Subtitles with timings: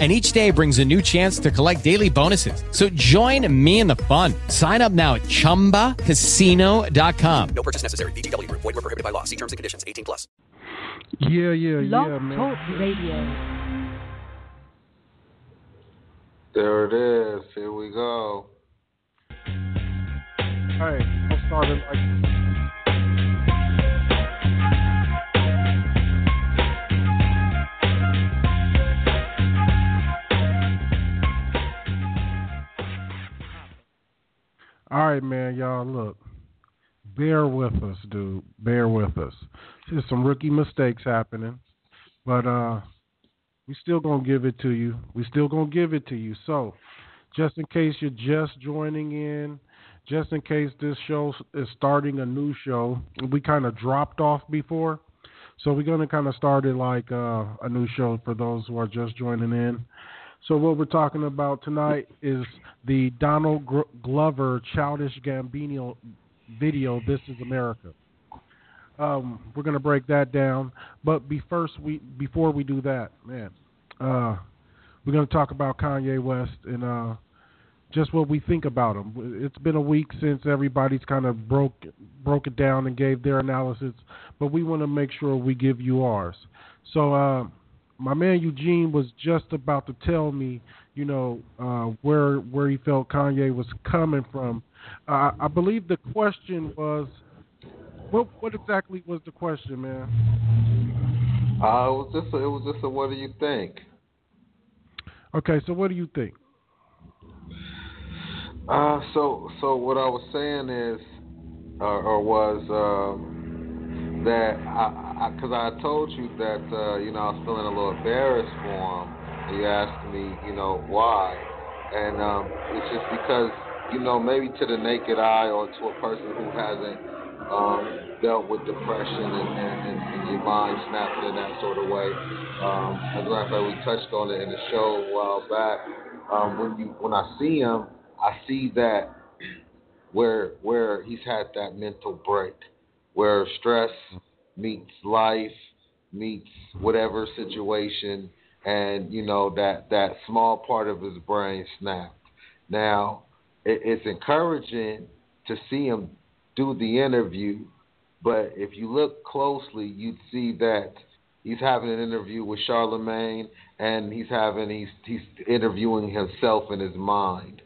[0.00, 2.64] and each day brings a new chance to collect daily bonuses.
[2.72, 4.34] So join me in the fun.
[4.48, 7.48] Sign up now at ChumbaCasino.com.
[7.50, 8.10] No purchase necessary.
[8.12, 8.50] VGW.
[8.50, 9.22] Void were prohibited by law.
[9.22, 9.84] See terms and conditions.
[9.86, 10.26] 18 plus.
[11.20, 12.38] Yeah, yeah, Blog yeah, man.
[12.38, 13.24] Talk Radio.
[16.54, 17.42] There it is.
[17.54, 18.46] Here we go.
[19.36, 21.00] Hey,
[21.30, 21.98] I'm starting like
[34.90, 35.86] All right, man, y'all.
[35.86, 36.18] Look,
[37.16, 38.42] bear with us, dude.
[38.58, 39.32] Bear with us.
[39.90, 41.58] There's some rookie mistakes happening,
[42.26, 42.80] but uh,
[43.66, 44.96] we still gonna give it to you.
[45.14, 46.34] We still gonna give it to you.
[46.46, 46.74] So,
[47.34, 49.58] just in case you're just joining in,
[50.06, 53.00] just in case this show is starting a new show,
[53.30, 55.00] we kind of dropped off before,
[55.62, 58.78] so we're gonna kind of start it like uh, a new show for those who
[58.78, 59.84] are just joining in.
[60.48, 62.44] So what we're talking about tonight is
[62.86, 63.66] the Donald
[64.02, 65.96] Glover Childish Gambino
[66.60, 67.00] video.
[67.06, 67.94] This is America.
[68.98, 70.70] Um, we're gonna break that down,
[71.02, 73.50] but be first we before we do that, man,
[74.00, 74.36] uh,
[75.04, 77.14] we're gonna talk about Kanye West and uh,
[77.90, 79.40] just what we think about him.
[79.42, 81.86] It's been a week since everybody's kind of broke
[82.22, 83.94] broke it down and gave their analysis,
[84.38, 86.36] but we want to make sure we give you ours.
[86.92, 87.14] So.
[87.14, 87.44] Uh,
[87.98, 90.60] my man Eugene was just about to tell me,
[90.94, 94.62] you know, uh, where where he felt Kanye was coming from.
[95.08, 97.08] Uh, I believe the question was,
[98.10, 100.08] what what exactly was the question, man?
[101.62, 103.80] Uh, it was just a, it was just a what do you think?
[105.34, 106.34] Okay, so what do you think?
[108.68, 111.00] Uh, so so what I was saying is,
[111.80, 113.33] uh, or was um,
[114.24, 117.68] that I because I, I, told you that uh, you know I was feeling a
[117.68, 119.14] little embarrassed for him.
[119.48, 121.38] He asked me, you know, why,
[121.92, 123.52] and um, it's just because
[123.90, 127.00] you know maybe to the naked eye or to a person who hasn't
[127.50, 131.86] um, dealt with depression and, and, and, and your mind snapping in that sort of
[131.88, 132.08] way.
[132.62, 135.44] Um, as a matter of fact, we touched on it in the show a while
[135.50, 135.80] back.
[136.32, 137.86] Um, when you when I see him,
[138.18, 139.14] I see that
[140.12, 142.54] where where he's had that mental break,
[143.14, 143.90] where stress
[144.56, 145.50] meets life,
[146.12, 146.48] meets
[146.80, 148.30] whatever situation,
[148.64, 152.14] and you know that that small part of his brain snapped.
[152.68, 153.24] Now
[153.64, 155.06] it, it's encouraging
[155.48, 156.10] to see him
[156.56, 157.60] do the interview,
[158.22, 160.92] but if you look closely, you'd see that
[161.42, 163.48] he's having an interview with Charlemagne,
[163.78, 167.62] and he's having he's he's interviewing himself in his mind.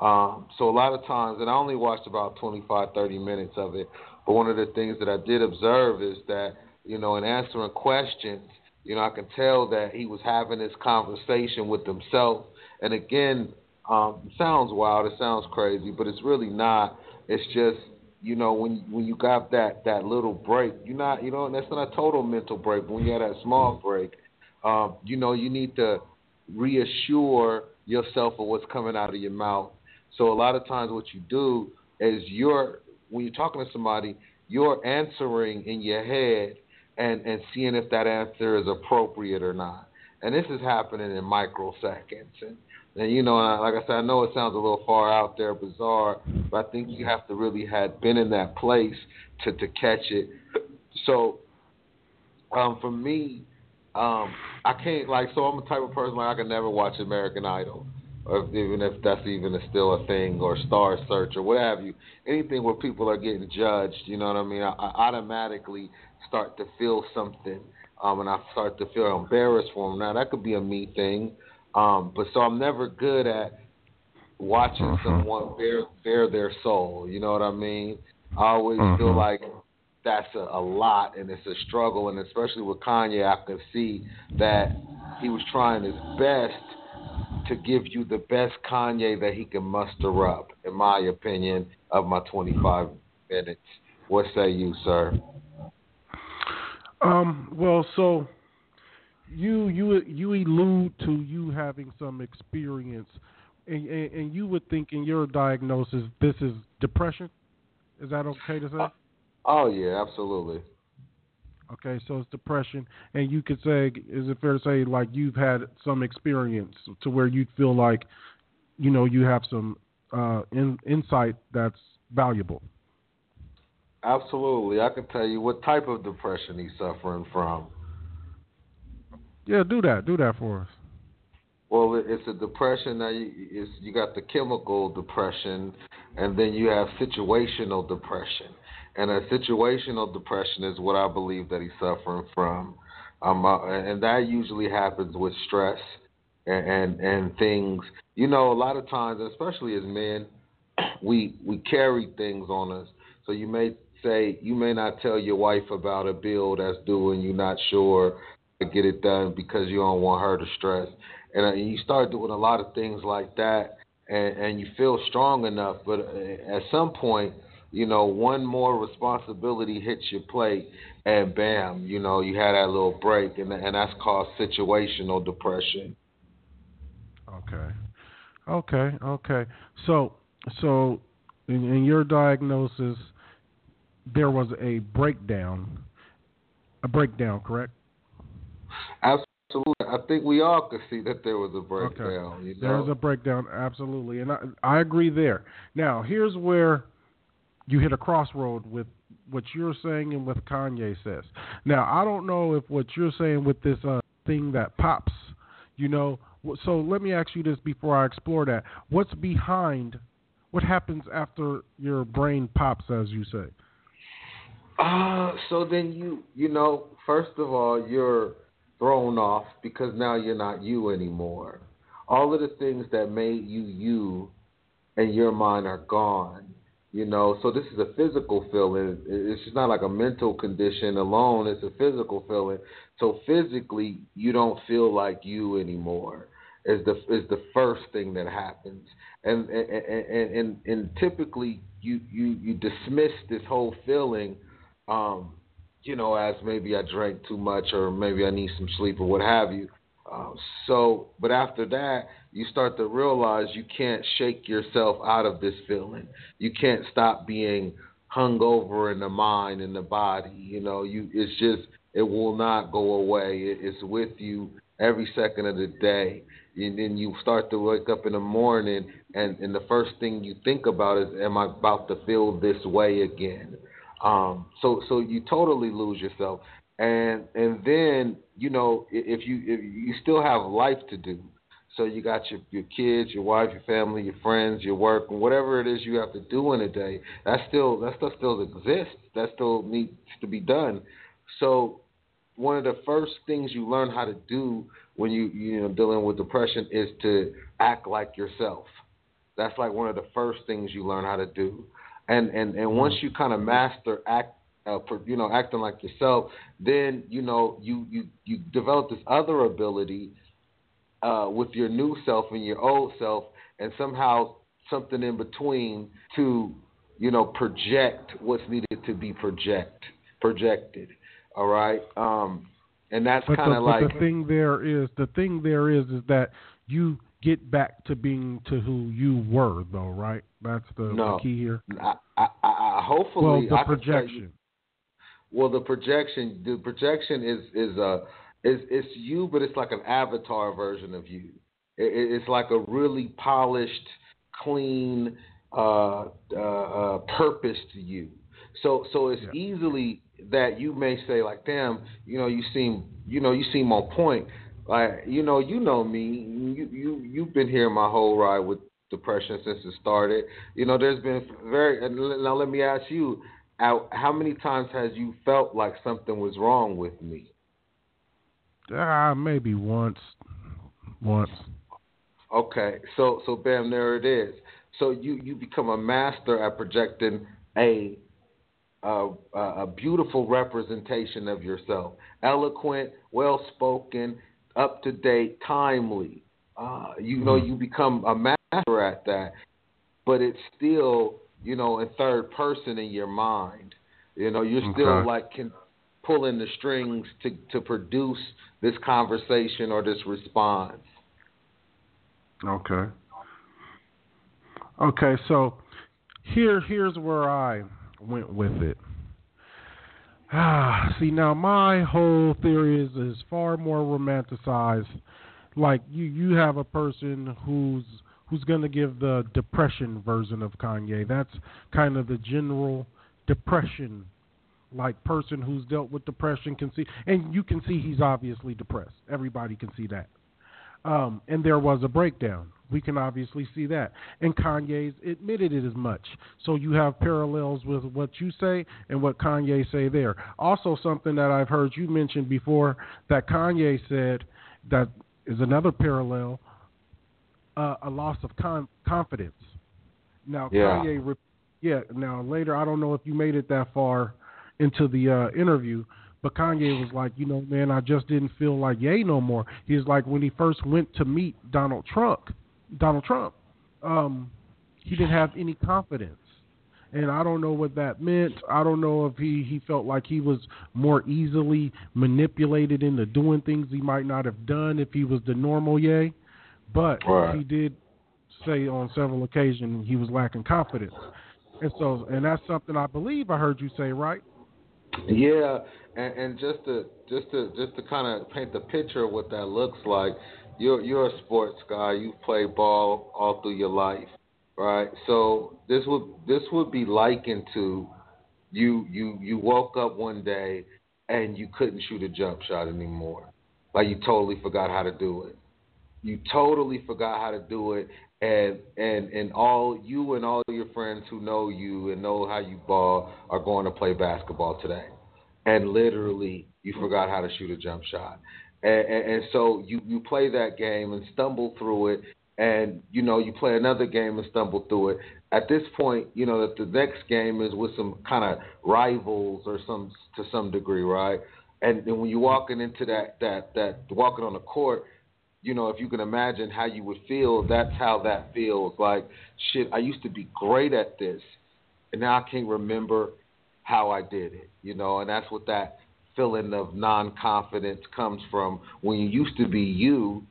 [0.00, 3.76] Um, so a lot of times, and I only watched about 25, 30 minutes of
[3.76, 3.88] it,
[4.26, 7.70] but one of the things that I did observe is that, you know, in answering
[7.70, 8.48] questions,
[8.84, 12.46] you know, I can tell that he was having this conversation with himself.
[12.80, 13.52] And again,
[13.88, 16.98] um, sounds wild, it sounds crazy, but it's really not.
[17.28, 17.78] It's just,
[18.22, 21.66] you know, when when you got that that little break, you're not, you know, that's
[21.70, 22.86] not a total mental break.
[22.86, 24.12] But when you have that small break,
[24.64, 25.98] um, you know, you need to
[26.54, 29.70] reassure yourself of what's coming out of your mouth.
[30.16, 32.80] So a lot of times, what you do is you're
[33.12, 34.16] when you're talking to somebody,
[34.48, 36.56] you're answering in your head
[36.98, 39.88] and and seeing if that answer is appropriate or not.
[40.22, 42.42] And this is happening in microseconds.
[42.42, 42.56] And,
[42.96, 45.54] and you know, like I said, I know it sounds a little far out there,
[45.54, 48.96] bizarre, but I think you have to really have been in that place
[49.44, 50.30] to to catch it.
[51.06, 51.38] So,
[52.56, 53.42] um, for me,
[53.94, 54.32] um,
[54.64, 55.28] I can't like.
[55.34, 57.86] So I'm the type of person like I can never watch American Idol
[58.24, 61.82] or even if that's even a, still a thing, or Star Search, or what have
[61.82, 61.94] you.
[62.26, 64.62] Anything where people are getting judged, you know what I mean?
[64.62, 65.90] I, I automatically
[66.28, 67.60] start to feel something,
[68.02, 69.98] um, and I start to feel embarrassed for them.
[69.98, 71.32] Now that could be a me thing,
[71.74, 73.58] um, but so I'm never good at
[74.38, 75.10] watching Uh-huh.
[75.10, 77.08] someone bare bare their soul.
[77.08, 77.98] You know what I mean?
[78.36, 79.40] I always feel like
[80.04, 84.04] that's a, a lot and it's a struggle, and especially with Kanye, I could see
[84.38, 84.72] that
[85.20, 86.54] he was trying his best
[87.48, 92.06] to give you the best Kanye that he can muster up, in my opinion, of
[92.06, 92.88] my 25
[93.30, 93.60] minutes.
[94.08, 95.18] What say you, sir?
[97.00, 98.28] Um, well, so
[99.34, 103.08] you you you allude to you having some experience,
[103.66, 107.28] and, and, and you would think in your diagnosis this is depression.
[108.00, 108.92] Is that okay to say?
[109.44, 110.62] Oh yeah, absolutely.
[111.72, 115.34] Okay, so it's depression, and you could say, is it fair to say, like you've
[115.34, 118.04] had some experience to where you feel like,
[118.78, 119.76] you know, you have some
[120.12, 121.78] uh, in, insight that's
[122.14, 122.60] valuable.
[124.04, 127.68] Absolutely, I can tell you what type of depression he's suffering from.
[129.46, 130.04] Yeah, do that.
[130.04, 130.68] Do that for us.
[131.70, 135.72] Well, it's a depression that you, you got the chemical depression,
[136.18, 138.48] and then you have situational depression.
[138.96, 142.74] And a situational depression is what I believe that he's suffering from,
[143.22, 145.78] um, uh, and that usually happens with stress
[146.46, 147.82] and, and and things.
[148.14, 150.26] You know, a lot of times, especially as men,
[151.02, 152.88] we we carry things on us.
[153.24, 157.12] So you may say you may not tell your wife about a bill that's due,
[157.12, 158.18] and you're not sure
[158.60, 160.88] to get it done because you don't want her to stress.
[161.34, 163.78] And uh, you start doing a lot of things like that,
[164.08, 165.78] and, and you feel strong enough.
[165.86, 167.32] But uh, at some point,
[167.72, 170.68] you know, one more responsibility hits your plate,
[171.06, 175.96] and bam, you know, you had that little break, and and that's called situational depression.
[177.28, 177.74] Okay,
[178.46, 179.50] okay, okay.
[179.86, 180.12] So,
[180.60, 181.00] so
[181.48, 182.98] in, in your diagnosis,
[184.14, 185.78] there was a breakdown,
[186.82, 187.72] a breakdown, correct?
[189.02, 189.32] Absolutely.
[189.80, 192.06] I think we all could see that there was a breakdown.
[192.06, 192.44] Okay.
[192.48, 192.60] You know?
[192.60, 195.44] There was a breakdown, absolutely, and I, I agree there.
[195.74, 196.84] Now, here's where
[197.66, 198.86] you hit a crossroad with
[199.30, 201.24] what you're saying and what Kanye says.
[201.64, 205.12] Now, I don't know if what you're saying with this uh, thing that pops,
[205.76, 206.18] you know.
[206.64, 208.64] So let me ask you this before I explore that.
[208.90, 209.98] What's behind?
[210.50, 213.46] What happens after your brain pops, as you say?
[214.78, 218.32] Uh, so then you, you know, first of all, you're
[218.78, 221.60] thrown off because now you're not you anymore.
[222.08, 224.30] All of the things that made you you
[224.96, 226.52] and your mind are gone.
[226.92, 228.98] You know, so this is a physical feeling.
[229.06, 231.46] It's just not like a mental condition alone.
[231.46, 232.58] It's a physical feeling.
[233.00, 236.28] So physically, you don't feel like you anymore.
[236.64, 238.86] Is the is the first thing that happens,
[239.24, 244.36] and and and and, and typically you you you dismiss this whole feeling
[244.86, 245.32] um,
[245.82, 249.06] you know, as maybe I drank too much or maybe I need some sleep or
[249.06, 249.68] what have you.
[250.10, 250.32] Uh,
[250.66, 255.54] so, but after that, you start to realize you can't shake yourself out of this
[255.68, 256.08] feeling.
[256.38, 257.72] You can't stop being
[258.14, 260.30] hungover in the mind and the body.
[260.34, 263.38] You know, you it's just it will not go away.
[263.38, 264.50] It, it's with you
[264.80, 266.22] every second of the day.
[266.56, 270.22] And then you start to wake up in the morning, and, and the first thing
[270.22, 273.56] you think about is, am I about to feel this way again?
[274.02, 276.40] Um, so so you totally lose yourself,
[276.78, 281.20] and and then you know if you if you still have life to do,
[281.76, 285.20] so you got your your kids, your wife, your family, your friends, your work, and
[285.20, 288.42] whatever it is you have to do in a day, that still that stuff still
[288.42, 288.96] exists.
[289.14, 290.82] That still needs to be done.
[291.40, 291.80] So
[292.36, 294.64] one of the first things you learn how to do
[294.96, 298.66] when you you know dealing with depression is to act like yourself.
[299.36, 301.64] That's like one of the first things you learn how to do
[302.08, 304.34] and and and once you kind of master act
[304.66, 306.30] uh, you know acting like yourself
[306.60, 310.10] then you know you you you develop this other ability
[311.02, 313.24] uh, with your new self and your old self
[313.58, 314.34] and somehow
[314.70, 316.54] something in between to
[316.98, 319.82] you know project what's needed to be project
[320.20, 320.88] projected
[321.34, 322.46] all right um
[322.92, 326.30] and that's kind of like the thing there is the thing there is is that
[326.68, 330.22] you get back to being to who you were, though, right?
[330.42, 331.62] That's the, no, the key here.
[331.80, 334.14] I, I, I hopefully, well, the I projection.
[334.14, 334.28] You,
[335.30, 338.00] well, the projection, the projection is is uh
[338.44, 341.30] is it's you, but it's like an avatar version of you.
[341.76, 343.88] It, it's like a really polished,
[344.42, 345.16] clean,
[345.52, 348.08] uh, uh, uh, purpose to you.
[348.62, 349.40] So so it's yeah.
[349.40, 353.72] easily that you may say like, damn, you know, you seem you know you seem
[353.72, 354.26] on point.
[354.66, 356.00] Like you know, you know me.
[356.00, 358.58] You you you've been here my whole ride with
[358.90, 360.24] depression since it started.
[360.54, 361.80] You know, there's been very.
[361.88, 363.22] Now let me ask you,
[363.58, 367.31] how many times has you felt like something was wrong with me?
[368.74, 369.98] Ah, uh, maybe once.
[371.02, 371.30] Once.
[372.32, 374.34] Okay, so so bam, there it is.
[374.78, 377.26] So you you become a master at projecting
[377.56, 377.98] a
[378.82, 384.18] a, a beautiful representation of yourself, eloquent, well spoken,
[384.56, 386.22] up to date, timely.
[386.56, 387.48] Uh, you know, mm-hmm.
[387.48, 389.32] you become a master at that,
[390.04, 393.74] but it's still, you know, in third person in your mind.
[394.16, 395.06] You know, you're still okay.
[395.06, 395.52] like can
[396.04, 398.18] pulling the strings to to produce
[398.60, 400.82] this conversation or this response.
[402.44, 402.90] Okay.
[404.80, 405.54] Okay, so
[406.22, 407.62] here here's where I
[408.00, 408.78] went with it.
[410.32, 415.00] Ah, see now my whole theory is is far more romanticized.
[415.56, 417.84] Like you you have a person who's
[418.26, 421.06] who's going to give the depression version of Kanye.
[421.06, 421.32] That's
[421.72, 422.86] kind of the general
[423.26, 424.06] depression
[424.74, 428.94] like person who's dealt with depression can see and you can see he's obviously depressed.
[429.10, 430.08] Everybody can see that.
[430.84, 432.48] Um, and there was a breakdown.
[432.70, 433.92] We can obviously see that.
[434.20, 436.00] And Kanye's admitted it as much.
[436.44, 440.16] So you have parallels with what you say and what Kanye say there.
[440.38, 442.78] Also something that I've heard you mention before
[443.10, 444.24] that Kanye said
[444.70, 444.88] that
[445.26, 446.40] is another parallel
[447.56, 449.34] uh, a loss of con- confidence.
[450.26, 450.82] Now Yeah.
[450.82, 451.14] Kanye re-
[451.60, 454.14] yeah, now later I don't know if you made it that far
[454.62, 455.84] into the uh, interview,
[456.22, 459.44] but Kanye was like, you know, man, I just didn't feel like Ye no more.
[459.66, 462.32] He's like when he first went to meet Donald Trump,
[462.78, 463.34] Donald Trump,
[463.82, 464.30] um,
[464.84, 466.16] he didn't have any confidence.
[466.94, 468.34] And I don't know what that meant.
[468.50, 470.38] I don't know if he, he felt like he was
[470.74, 475.34] more easily manipulated into doing things he might not have done if he was the
[475.34, 476.12] normal Ye.
[476.74, 477.34] But Right.
[477.36, 477.74] he did
[478.44, 480.94] say on several occasions he was lacking confidence.
[481.62, 484.20] And so and that's something I believe I heard you say, right?
[485.08, 485.58] Yeah,
[485.96, 489.30] and, and just to just to just to kind of paint the picture of what
[489.30, 490.12] that looks like,
[490.58, 491.92] you're you're a sports guy.
[491.92, 494.08] You've played ball all through your life,
[494.56, 494.88] right?
[495.06, 497.86] So this would this would be likened to
[498.50, 500.64] you you you woke up one day
[501.08, 503.28] and you couldn't shoot a jump shot anymore,
[503.74, 505.36] like you totally forgot how to do it.
[506.02, 507.88] You totally forgot how to do it,
[508.22, 512.38] and and and all you and all your friends who know you and know how
[512.38, 514.84] you ball are going to play basketball today,
[515.44, 518.20] and literally you forgot how to shoot a jump shot,
[518.62, 522.00] and, and, and so you you play that game and stumble through it,
[522.38, 524.98] and you know you play another game and stumble through it.
[525.32, 529.42] At this point, you know that the next game is with some kind of rivals
[529.46, 531.18] or some to some degree, right?
[531.60, 534.84] And, and when you're walking into that that that walking on the court
[535.42, 538.74] you know, if you can imagine how you would feel, that's how that feels.
[538.78, 539.06] Like,
[539.52, 541.20] shit, I used to be great at this,
[541.92, 543.10] and now I can't remember
[543.64, 545.78] how I did it, you know, and that's what that
[546.14, 550.22] feeling of non confidence comes from when you used to be you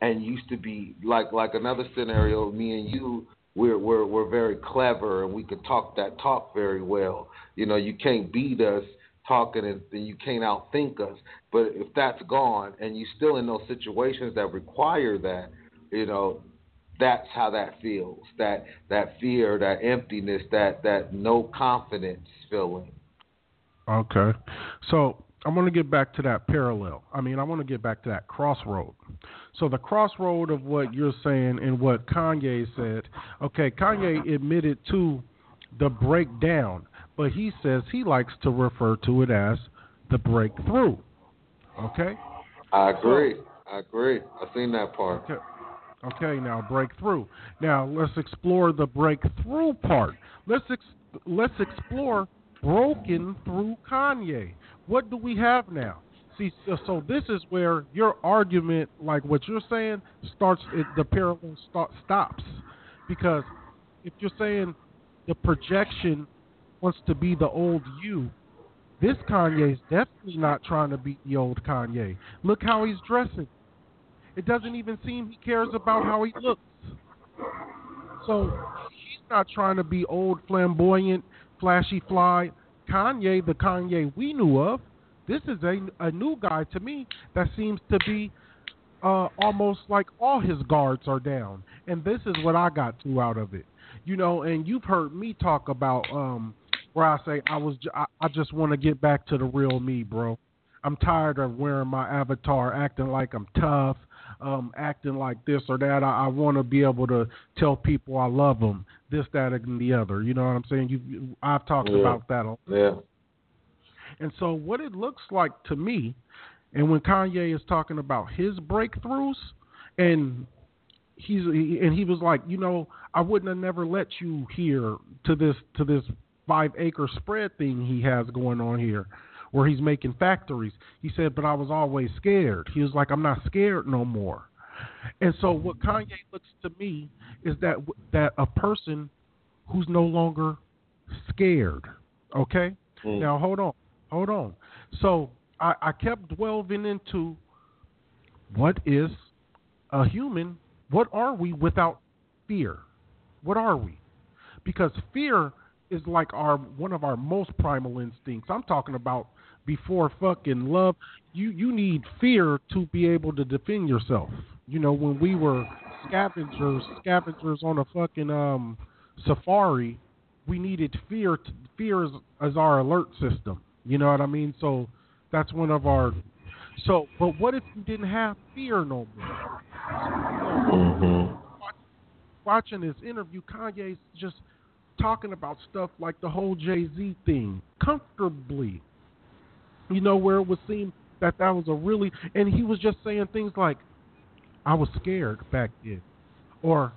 [0.00, 4.56] and used to be like like another scenario, me and you we're we're we're very
[4.56, 7.28] clever and we can talk that talk very well.
[7.56, 8.84] You know, you can't beat us
[9.30, 11.16] talking and, and you can't outthink us.
[11.52, 15.50] But if that's gone and you're still in those situations that require that,
[15.92, 16.42] you know,
[16.98, 18.18] that's how that feels.
[18.38, 22.90] That that fear, that emptiness, that that no confidence feeling.
[23.88, 24.36] Okay.
[24.90, 27.04] So I want to get back to that parallel.
[27.14, 28.94] I mean, I want to get back to that crossroad.
[29.58, 33.08] So the crossroad of what you're saying and what Kanye said.
[33.40, 35.22] Okay, Kanye admitted to
[35.78, 36.86] the breakdown,
[37.20, 39.58] but he says he likes to refer to it as
[40.10, 40.96] the breakthrough.
[41.78, 42.14] Okay.
[42.72, 43.34] I agree.
[43.70, 44.20] I agree.
[44.40, 45.24] I've seen that part.
[45.24, 45.34] Okay.
[46.02, 47.26] Okay, now breakthrough.
[47.60, 50.14] Now let's explore the breakthrough part.
[50.46, 52.26] Let's ex- let's explore
[52.62, 54.54] broken through Kanye.
[54.86, 55.98] What do we have now?
[56.38, 60.00] See, so, so this is where your argument, like what you're saying,
[60.36, 60.62] starts.
[60.72, 62.44] It, the parallel start, stops
[63.08, 63.44] because
[64.04, 64.74] if you're saying
[65.28, 66.26] the projection
[66.80, 68.30] wants to be the old you,
[69.00, 72.16] this Kanye's definitely not trying to be the old Kanye.
[72.42, 73.46] Look how he's dressing.
[74.36, 76.60] It doesn't even seem he cares about how he looks.
[78.26, 78.52] So
[78.90, 81.24] he's not trying to be old, flamboyant,
[81.58, 82.50] flashy fly.
[82.88, 84.80] Kanye, the Kanye we knew of,
[85.28, 88.30] this is a, a new guy to me that seems to be
[89.02, 91.62] uh, almost like all his guards are down.
[91.86, 93.64] And this is what I got to out of it.
[94.04, 96.54] You know, and you've heard me talk about um,
[96.92, 100.02] where I say I was, I just want to get back to the real me,
[100.02, 100.38] bro.
[100.82, 103.98] I'm tired of wearing my avatar, acting like I'm tough,
[104.40, 106.02] um, acting like this or that.
[106.02, 107.28] I, I want to be able to
[107.58, 110.22] tell people I love them, this, that, and the other.
[110.22, 110.88] You know what I'm saying?
[110.88, 111.98] You, you I've talked Yeah.
[111.98, 112.46] about that.
[112.46, 112.94] a Yeah.
[114.20, 116.14] and so, what it looks like to me,
[116.72, 119.34] and when Kanye is talking about his breakthroughs,
[119.98, 120.46] and
[121.16, 125.36] he's and he was like, you know, I wouldn't have never let you here to
[125.36, 126.04] this to this
[126.50, 129.06] five acre spread thing he has going on here,
[129.52, 130.72] where he's making factories.
[131.00, 132.68] He said, but I was always scared.
[132.74, 134.42] He was like, I'm not scared no more.
[135.20, 137.08] And so, what Kanye looks to me
[137.44, 137.76] is that
[138.12, 139.08] that a person
[139.68, 140.56] who's no longer
[141.28, 141.84] scared.
[142.34, 142.74] Okay.
[143.04, 143.20] Mm.
[143.20, 143.72] Now hold on,
[144.10, 144.54] hold on.
[145.00, 145.30] So
[145.60, 147.36] I, I kept delving into
[148.56, 149.10] what is
[149.92, 150.58] a human?
[150.90, 152.00] What are we without
[152.48, 152.78] fear?
[153.44, 153.98] What are we?
[154.64, 155.52] Because fear
[155.90, 158.48] is like our one of our most primal instincts.
[158.50, 159.28] I'm talking about
[159.66, 160.96] before fucking love.
[161.32, 164.30] You you need fear to be able to defend yourself.
[164.66, 165.66] You know, when we were
[166.06, 168.78] scavengers, scavengers on a fucking um
[169.26, 169.98] safari,
[170.46, 171.36] we needed fear.
[171.36, 172.10] To, fear is,
[172.42, 173.60] is our alert system.
[173.84, 174.54] You know what I mean?
[174.60, 174.88] So
[175.32, 176.12] that's one of our.
[176.84, 179.62] So, but what if you didn't have fear no more?
[180.72, 181.36] Mm-hmm.
[182.44, 184.36] Watching this interview, Kanye's just
[185.00, 188.82] talking about stuff like the whole Jay Z thing comfortably.
[189.90, 192.98] You know, where it would seem that that was a really, and he was just
[193.04, 193.78] saying things like,
[194.64, 196.00] I was scared back then,
[196.62, 196.92] or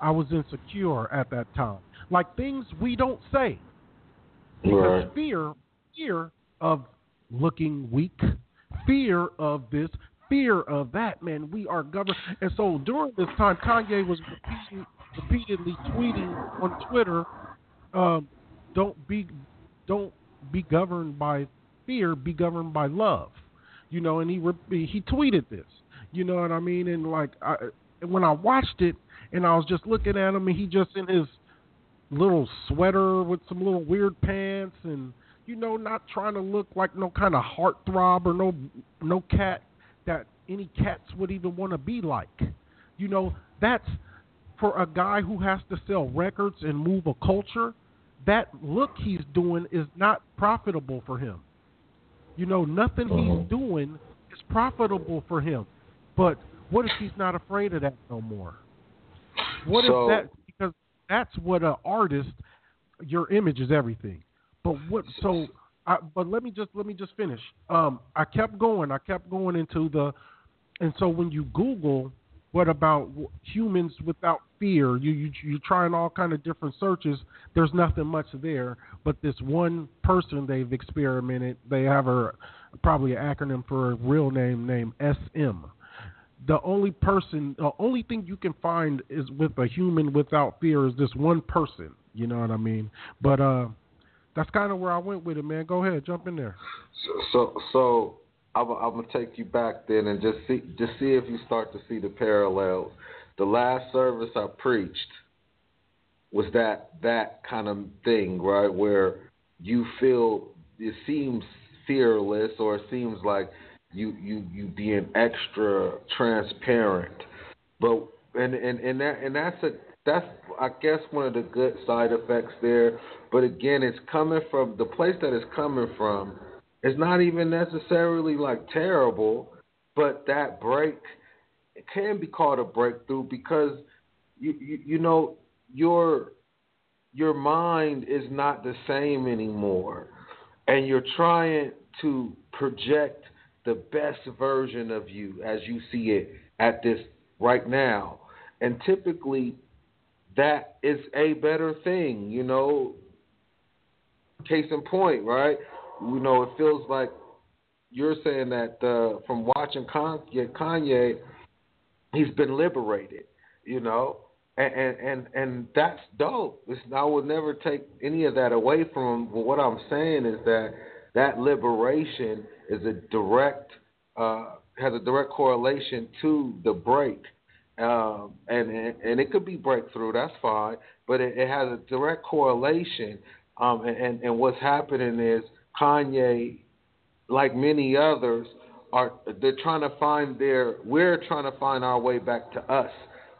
[0.00, 1.78] I was insecure at that time.
[2.10, 3.58] Like things we don't say.
[4.62, 5.14] Because Right.
[5.14, 5.52] fear,
[5.96, 6.84] fear of
[7.30, 8.20] looking weak,
[8.86, 9.88] fear of this,
[10.28, 12.16] fear of that, man, we are governed.
[12.40, 14.86] And so during this time, Kanye was repeating,
[15.16, 17.24] repeatedly tweeting on Twitter,
[17.94, 18.28] um,
[18.74, 19.26] "Don't be,
[19.86, 20.12] don't
[20.52, 21.46] be governed by
[21.86, 22.14] fear.
[22.14, 23.30] Be governed by love."
[23.90, 24.36] You know, and he
[24.86, 25.66] he tweeted this.
[26.12, 26.88] You know what I mean?
[26.88, 27.56] And like, I,
[28.06, 28.96] when I watched it,
[29.32, 31.26] and I was just looking at him, and he just in his
[32.10, 35.12] little sweater with some little weird pants and
[35.46, 38.54] you know not trying to look like no kind of heartthrob or no
[39.02, 39.62] no cat
[40.06, 42.28] that any cats would even want to be like
[42.96, 43.88] you know that's
[44.58, 47.74] for a guy who has to sell records and move a culture
[48.26, 51.40] that look he's doing is not profitable for him
[52.36, 53.98] you know nothing he's doing
[54.32, 55.66] is profitable for him
[56.16, 56.38] but
[56.70, 58.54] what if he's not afraid of that no more
[59.66, 60.74] what So- if that because
[61.08, 62.30] that's what an artist
[63.06, 64.22] your image is everything.
[64.64, 65.46] But what so
[65.86, 67.40] I, but let me just let me just finish.
[67.70, 68.90] Um I kept going.
[68.90, 70.12] I kept going into the
[70.80, 72.12] and so when you Google
[72.52, 73.10] what about
[73.42, 77.18] humans without fear, you you you're trying all kind of different searches.
[77.54, 81.56] There's nothing much there, but this one person they've experimented.
[81.68, 82.32] They have a
[82.82, 85.64] probably an acronym for a real name named SM
[86.46, 90.86] the only person, the only thing you can find is with a human without fear
[90.86, 91.90] is this one person.
[92.14, 92.90] You know what I mean?
[93.20, 93.66] But uh,
[94.36, 95.66] that's kind of where I went with it, man.
[95.66, 96.56] Go ahead, jump in there.
[97.32, 98.14] So, so
[98.54, 101.72] I'm, I'm gonna take you back then and just see, just see if you start
[101.72, 102.92] to see the parallels.
[103.36, 104.98] The last service I preached
[106.32, 108.72] was that that kind of thing, right?
[108.72, 109.30] Where
[109.60, 111.44] you feel it seems
[111.86, 113.50] fearless, or it seems like
[113.92, 117.14] you you you being extra transparent,
[117.80, 119.70] but and and and that and that's a
[120.04, 120.26] that's
[120.60, 122.98] I guess one of the good side effects there.
[123.30, 126.38] But again, it's coming from the place that it's coming from.
[126.82, 129.52] It's not even necessarily like terrible,
[129.96, 130.98] but that break
[131.78, 133.78] it can be called a breakthrough because
[134.38, 135.36] you you, you know
[135.72, 136.32] your
[137.12, 140.08] your mind is not the same anymore,
[140.66, 143.24] and you're trying to project
[143.64, 146.98] the best version of you as you see it at this
[147.38, 148.18] right now.
[148.60, 149.54] And typically,
[150.36, 152.94] that is a better thing, you know.
[154.48, 155.58] Case in point, right?
[156.00, 157.10] You know, it feels like
[157.90, 161.18] you're saying that uh, from watching Kanye,
[162.12, 163.24] he's been liberated,
[163.64, 164.18] you know,
[164.56, 166.62] and and and, and that's dope.
[166.68, 169.32] It's, I would never take any of that away from him.
[169.32, 170.74] But what I'm saying is that
[171.14, 173.70] that liberation is a direct
[174.16, 177.22] uh, has a direct correlation to the break,
[177.78, 180.12] um, and, and and it could be breakthrough.
[180.12, 183.18] That's fine, but it, it has a direct correlation.
[183.60, 185.42] Um, and, and and what's happening is
[185.78, 186.58] Kanye,
[187.28, 188.46] like many others,
[188.92, 190.76] are they're trying to find their.
[190.84, 192.90] We're trying to find our way back to us.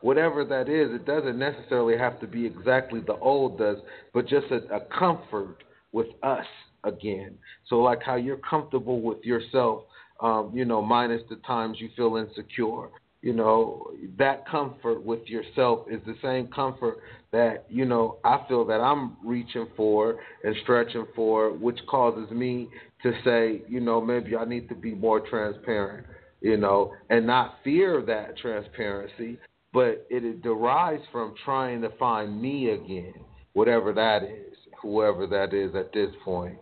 [0.00, 3.78] Whatever that is, it doesn't necessarily have to be exactly the old does,
[4.14, 6.46] but just a, a comfort with us
[6.84, 7.36] again.
[7.68, 9.84] So like how you're comfortable with yourself,
[10.20, 12.90] um, you know, minus the times you feel insecure.
[13.22, 16.98] You know, that comfort with yourself is the same comfort
[17.30, 22.68] that, you know, I feel that I'm reaching for and stretching for, which causes me
[23.02, 26.06] to say, you know, maybe I need to be more transparent,
[26.40, 29.38] you know, and not fear that transparency,
[29.72, 33.14] but it derives from trying to find me again,
[33.52, 36.58] whatever that is, whoever that is at this point.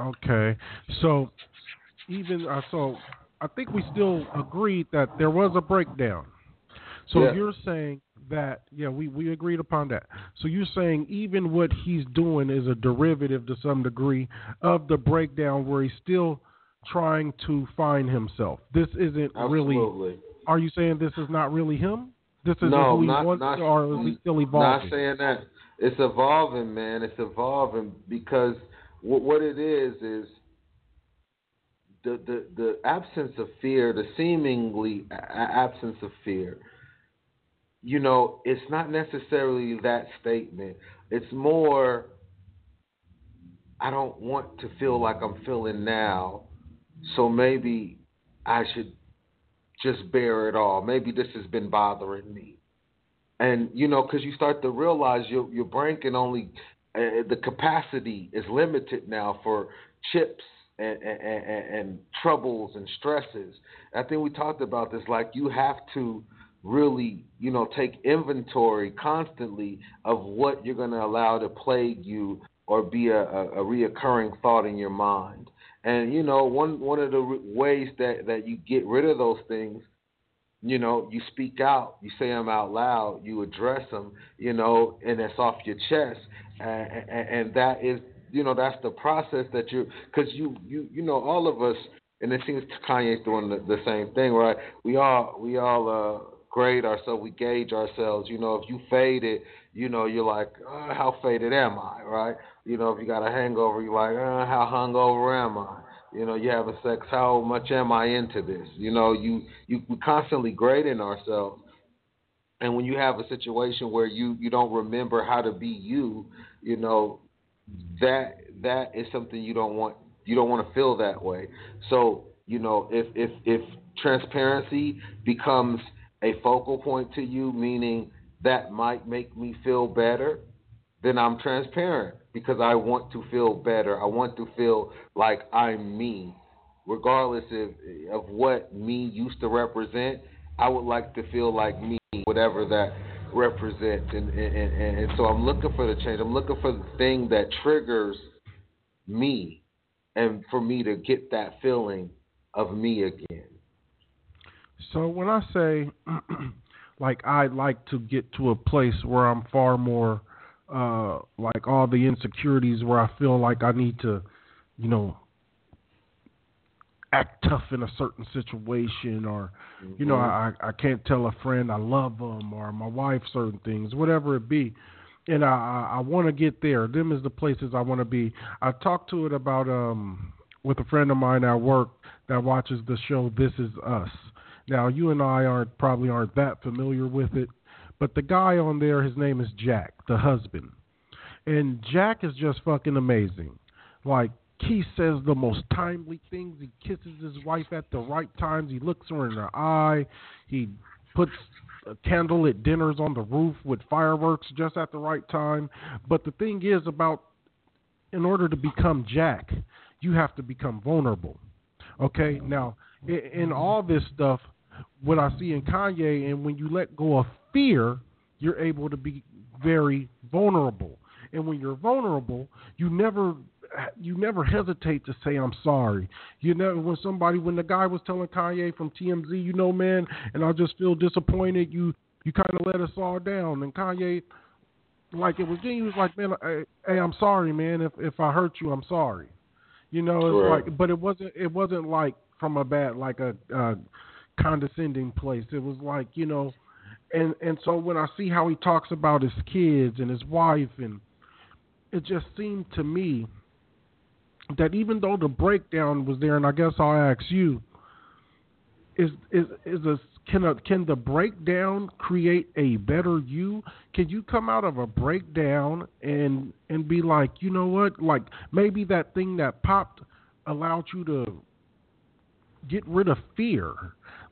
[0.00, 0.56] Okay,
[1.02, 1.28] so
[2.08, 2.96] even uh, so,
[3.40, 6.26] I think we still agreed that there was a breakdown.
[7.12, 7.34] So Yeah.
[7.34, 10.04] you're saying that yeah, we we agreed upon that.
[10.40, 14.28] So you're saying even what he's doing is a derivative to some degree
[14.62, 16.40] of the breakdown, where he's still
[16.90, 18.60] trying to find himself.
[18.72, 19.76] This isn't really.
[19.76, 20.16] Absolutely.
[20.46, 22.10] Are you saying this is not really him?
[22.44, 25.40] This is No, who he not- wants, not- or is he still Not saying that.
[25.80, 27.02] It's evolving, man.
[27.02, 28.56] It's evolving because
[29.02, 30.26] what, what it is is
[32.04, 36.58] the, the the absence of fear, the seemingly a- absence of fear.
[37.82, 40.76] You know, it's not necessarily that statement.
[41.10, 42.06] It's more.
[43.80, 46.42] I don't want to feel like I'm feeling now,
[47.14, 47.98] so maybe
[48.44, 48.92] I should
[49.80, 50.82] just bear it all.
[50.82, 52.56] Maybe this has been bothering me,
[53.38, 56.50] and you know, because you start to realize your your brain can only
[56.96, 59.68] uh, the capacity is limited now for
[60.12, 60.42] chips
[60.78, 63.54] and, and, and, and troubles and stresses.
[63.94, 65.02] I think we talked about this.
[65.06, 66.24] Like you have to
[66.62, 72.40] really, you know, take inventory constantly of what you're going to allow to plague you
[72.66, 75.50] or be a, a, a reoccurring thought in your mind.
[75.84, 79.16] And you know, one one of the re- ways that that you get rid of
[79.16, 79.82] those things,
[80.62, 84.98] you know, you speak out, you say them out loud, you address them, you know,
[85.06, 86.20] and it's off your chest,
[86.60, 90.88] and, and, and that is you know that's the process that you because you you
[90.92, 91.76] you know all of us
[92.20, 96.37] and it seems Kanye's doing the, the same thing right we all we all uh
[96.50, 99.42] grade ourselves we gauge ourselves you know if you faded
[99.74, 102.02] you know you're like uh, how faded am I?
[102.02, 102.36] Right?
[102.64, 105.80] You know if you got a hangover you're like uh, how hungover am I?
[106.12, 108.66] You know you having sex how much am I into this?
[108.76, 111.62] You know you you we constantly grading ourselves.
[112.60, 116.26] And when you have a situation where you you don't remember how to be you
[116.62, 117.20] you know
[118.00, 121.46] that that is something you don't want you don't want to feel that way.
[121.88, 123.60] So, you know, if if if
[123.96, 125.80] transparency becomes
[126.22, 128.10] a focal point to you, meaning
[128.42, 130.40] that might make me feel better,
[131.02, 134.00] then I'm transparent because I want to feel better.
[134.00, 136.34] I want to feel like I'm me,
[136.86, 137.70] regardless of
[138.12, 140.20] of what me used to represent.
[140.58, 142.92] I would like to feel like me, whatever that
[143.32, 144.08] represents.
[144.12, 146.20] And, and, and, and so I'm looking for the change.
[146.20, 148.16] I'm looking for the thing that triggers
[149.06, 149.62] me
[150.16, 152.10] and for me to get that feeling
[152.54, 153.57] of me again.
[154.92, 155.90] So when I say
[157.00, 160.20] like I'd like to get to a place where I'm far more
[160.72, 164.22] uh like all the insecurities where I feel like I need to,
[164.76, 165.16] you know,
[167.12, 169.50] act tough in a certain situation or
[169.96, 170.62] you know mm-hmm.
[170.62, 174.36] I I can't tell a friend I love them or my wife certain things whatever
[174.36, 174.74] it be.
[175.26, 176.86] And I I, I want to get there.
[176.86, 178.32] Them is the places I want to be.
[178.62, 180.32] I talked to it about um
[180.64, 181.90] with a friend of mine at work
[182.28, 184.10] that watches the show This Is Us
[184.68, 187.48] now you and I aren't probably aren't that familiar with it
[187.98, 190.70] but the guy on there his name is Jack the husband
[191.46, 193.58] and Jack is just fucking amazing
[194.04, 196.56] like he says the most timely things.
[196.60, 198.70] He kisses his wife at the right times.
[198.70, 200.06] He looks her in the eye.
[200.48, 200.68] He
[201.14, 201.32] puts
[201.86, 205.70] a candlelit dinners on the roof with fireworks just at the right time.
[206.08, 207.22] But the thing is about
[208.12, 209.52] in order to become Jack,
[210.00, 211.38] you have to become vulnerable.
[212.00, 212.40] Okay?
[212.42, 212.76] Now,
[213.06, 214.40] in all this stuff,
[215.02, 217.98] what I see in Kanye, and when you let go of fear,
[218.38, 219.22] you're able to be
[219.62, 220.98] very vulnerable.
[221.32, 223.34] And when you're vulnerable, you never
[224.00, 226.08] you never hesitate to say I'm sorry.
[226.40, 230.06] You know when somebody when the guy was telling Kanye from TMZ, you know, man,
[230.34, 231.72] and I just feel disappointed.
[231.72, 234.22] You you kind of let us all down, and Kanye,
[235.12, 237.82] like it was, he was like, man, hey, hey, I'm sorry, man.
[237.82, 239.28] If if I hurt you, I'm sorry.
[239.90, 240.64] You know, it's right.
[240.64, 243.74] like, but it wasn't it wasn't like from a bad like a uh,
[244.40, 245.44] condescending place.
[245.52, 246.52] It was like you know,
[247.12, 250.70] and and so when I see how he talks about his kids and his wife
[250.78, 251.00] and
[251.92, 253.26] it just seemed to me
[254.56, 257.62] that even though the breakdown was there, and I guess I'll ask you,
[258.96, 263.62] is is is a can a can the breakdown create a better you?
[263.94, 268.22] Can you come out of a breakdown and and be like, you know what, like
[268.52, 270.00] maybe that thing that popped
[270.46, 271.42] allowed you to
[272.68, 273.74] get rid of fear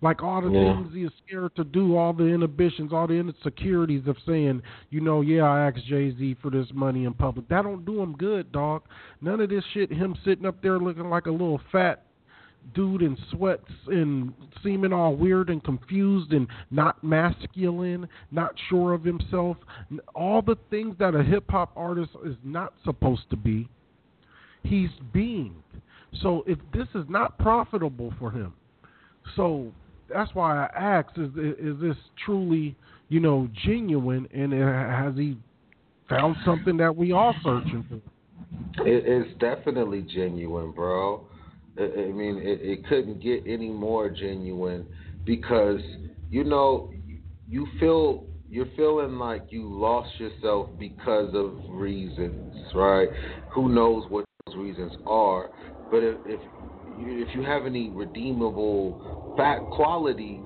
[0.07, 0.73] like all the yeah.
[0.73, 5.21] things he's scared to do, all the inhibitions, all the insecurities of saying, you know,
[5.21, 7.49] yeah, I asked Jay Z for this money in public.
[7.49, 8.83] That don't do him good, dog.
[9.21, 9.91] None of this shit.
[9.91, 12.05] Him sitting up there looking like a little fat
[12.73, 19.03] dude in sweats and seeming all weird and confused and not masculine, not sure of
[19.03, 19.57] himself.
[20.15, 23.69] All the things that a hip hop artist is not supposed to be,
[24.63, 25.57] he's being.
[26.23, 28.53] So if this is not profitable for him,
[29.35, 29.73] so
[30.13, 32.77] that's why I asked: Is is this truly,
[33.09, 35.37] you know, genuine, and has he
[36.09, 38.87] found something that we all searching for?
[38.87, 41.27] It is definitely genuine, bro.
[41.79, 44.87] I mean, it, it couldn't get any more genuine
[45.25, 45.81] because
[46.31, 46.93] you know
[47.49, 53.09] you feel you're feeling like you lost yourself because of reasons, right?
[53.55, 55.51] Who knows what those reasons are.
[55.91, 56.41] But if if
[56.99, 60.45] if you have any redeemable fact qualities,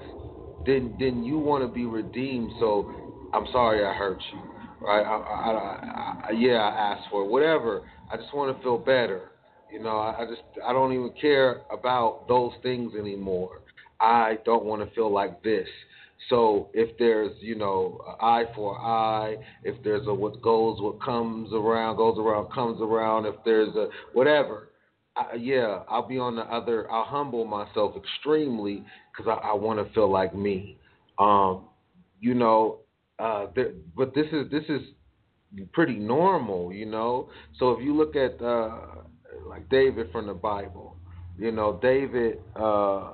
[0.66, 2.50] then then you want to be redeemed.
[2.60, 2.90] So
[3.32, 4.40] I'm sorry I hurt you,
[4.86, 5.02] right?
[5.02, 7.30] I, I, I, yeah, I asked for it.
[7.30, 7.82] whatever.
[8.12, 9.30] I just want to feel better.
[9.72, 13.60] You know, I, I just I don't even care about those things anymore.
[14.00, 15.68] I don't want to feel like this.
[16.28, 21.50] So if there's, you know, eye for eye, if there's a what goes, what comes
[21.52, 24.69] around, goes around, comes around, if there's a whatever,
[25.20, 26.90] I, yeah, I'll be on the other.
[26.90, 30.78] I'll humble myself extremely because I, I want to feel like me.
[31.18, 31.64] Um,
[32.20, 32.78] you know,
[33.18, 34.82] uh, there, but this is this is
[35.72, 37.28] pretty normal, you know.
[37.58, 38.78] So if you look at uh,
[39.46, 40.96] like David from the Bible,
[41.38, 43.12] you know, David, uh,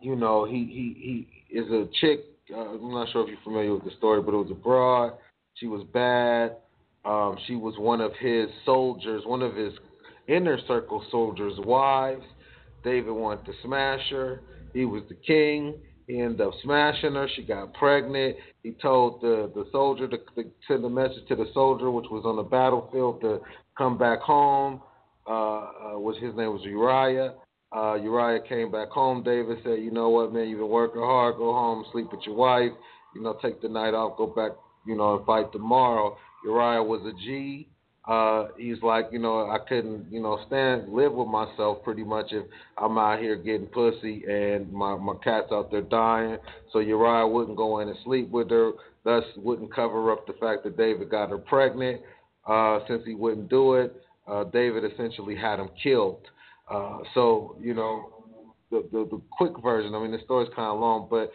[0.00, 3.74] you know, he he he is a chick uh, I'm not sure if you're familiar
[3.74, 5.14] with the story, but it was abroad.
[5.54, 6.56] She was bad.
[7.04, 9.72] Um, she was one of his soldiers, one of his
[10.28, 12.24] inner circle soldiers' wives.
[12.84, 14.40] David wanted to smash her.
[14.72, 15.74] He was the king.
[16.06, 17.28] He ended up smashing her.
[17.34, 18.36] She got pregnant.
[18.62, 22.24] He told the, the soldier to, to send a message to the soldier, which was
[22.24, 23.40] on the battlefield, to
[23.76, 24.82] come back home.
[25.28, 27.34] Uh, uh, which his name was Uriah.
[27.74, 29.24] Uh, Uriah came back home.
[29.24, 30.48] David said, "You know what, man?
[30.48, 31.34] You've been working hard.
[31.34, 32.70] Go home, sleep with your wife.
[33.12, 34.16] You know, take the night off.
[34.16, 34.52] Go back,
[34.86, 37.68] you know, and fight tomorrow." Uriah was a G.
[38.06, 42.26] Uh, he's like, you know, I couldn't, you know, stand live with myself pretty much
[42.30, 42.44] if
[42.78, 46.38] I'm out here getting pussy and my my cat's out there dying.
[46.72, 50.62] So Uriah wouldn't go in and sleep with her, thus wouldn't cover up the fact
[50.64, 52.00] that David got her pregnant.
[52.46, 53.92] Uh, since he wouldn't do it,
[54.28, 56.28] uh, David essentially had him killed.
[56.70, 58.24] Uh, so you know,
[58.70, 59.96] the, the, the quick version.
[59.96, 61.32] I mean, the story's kind of long, but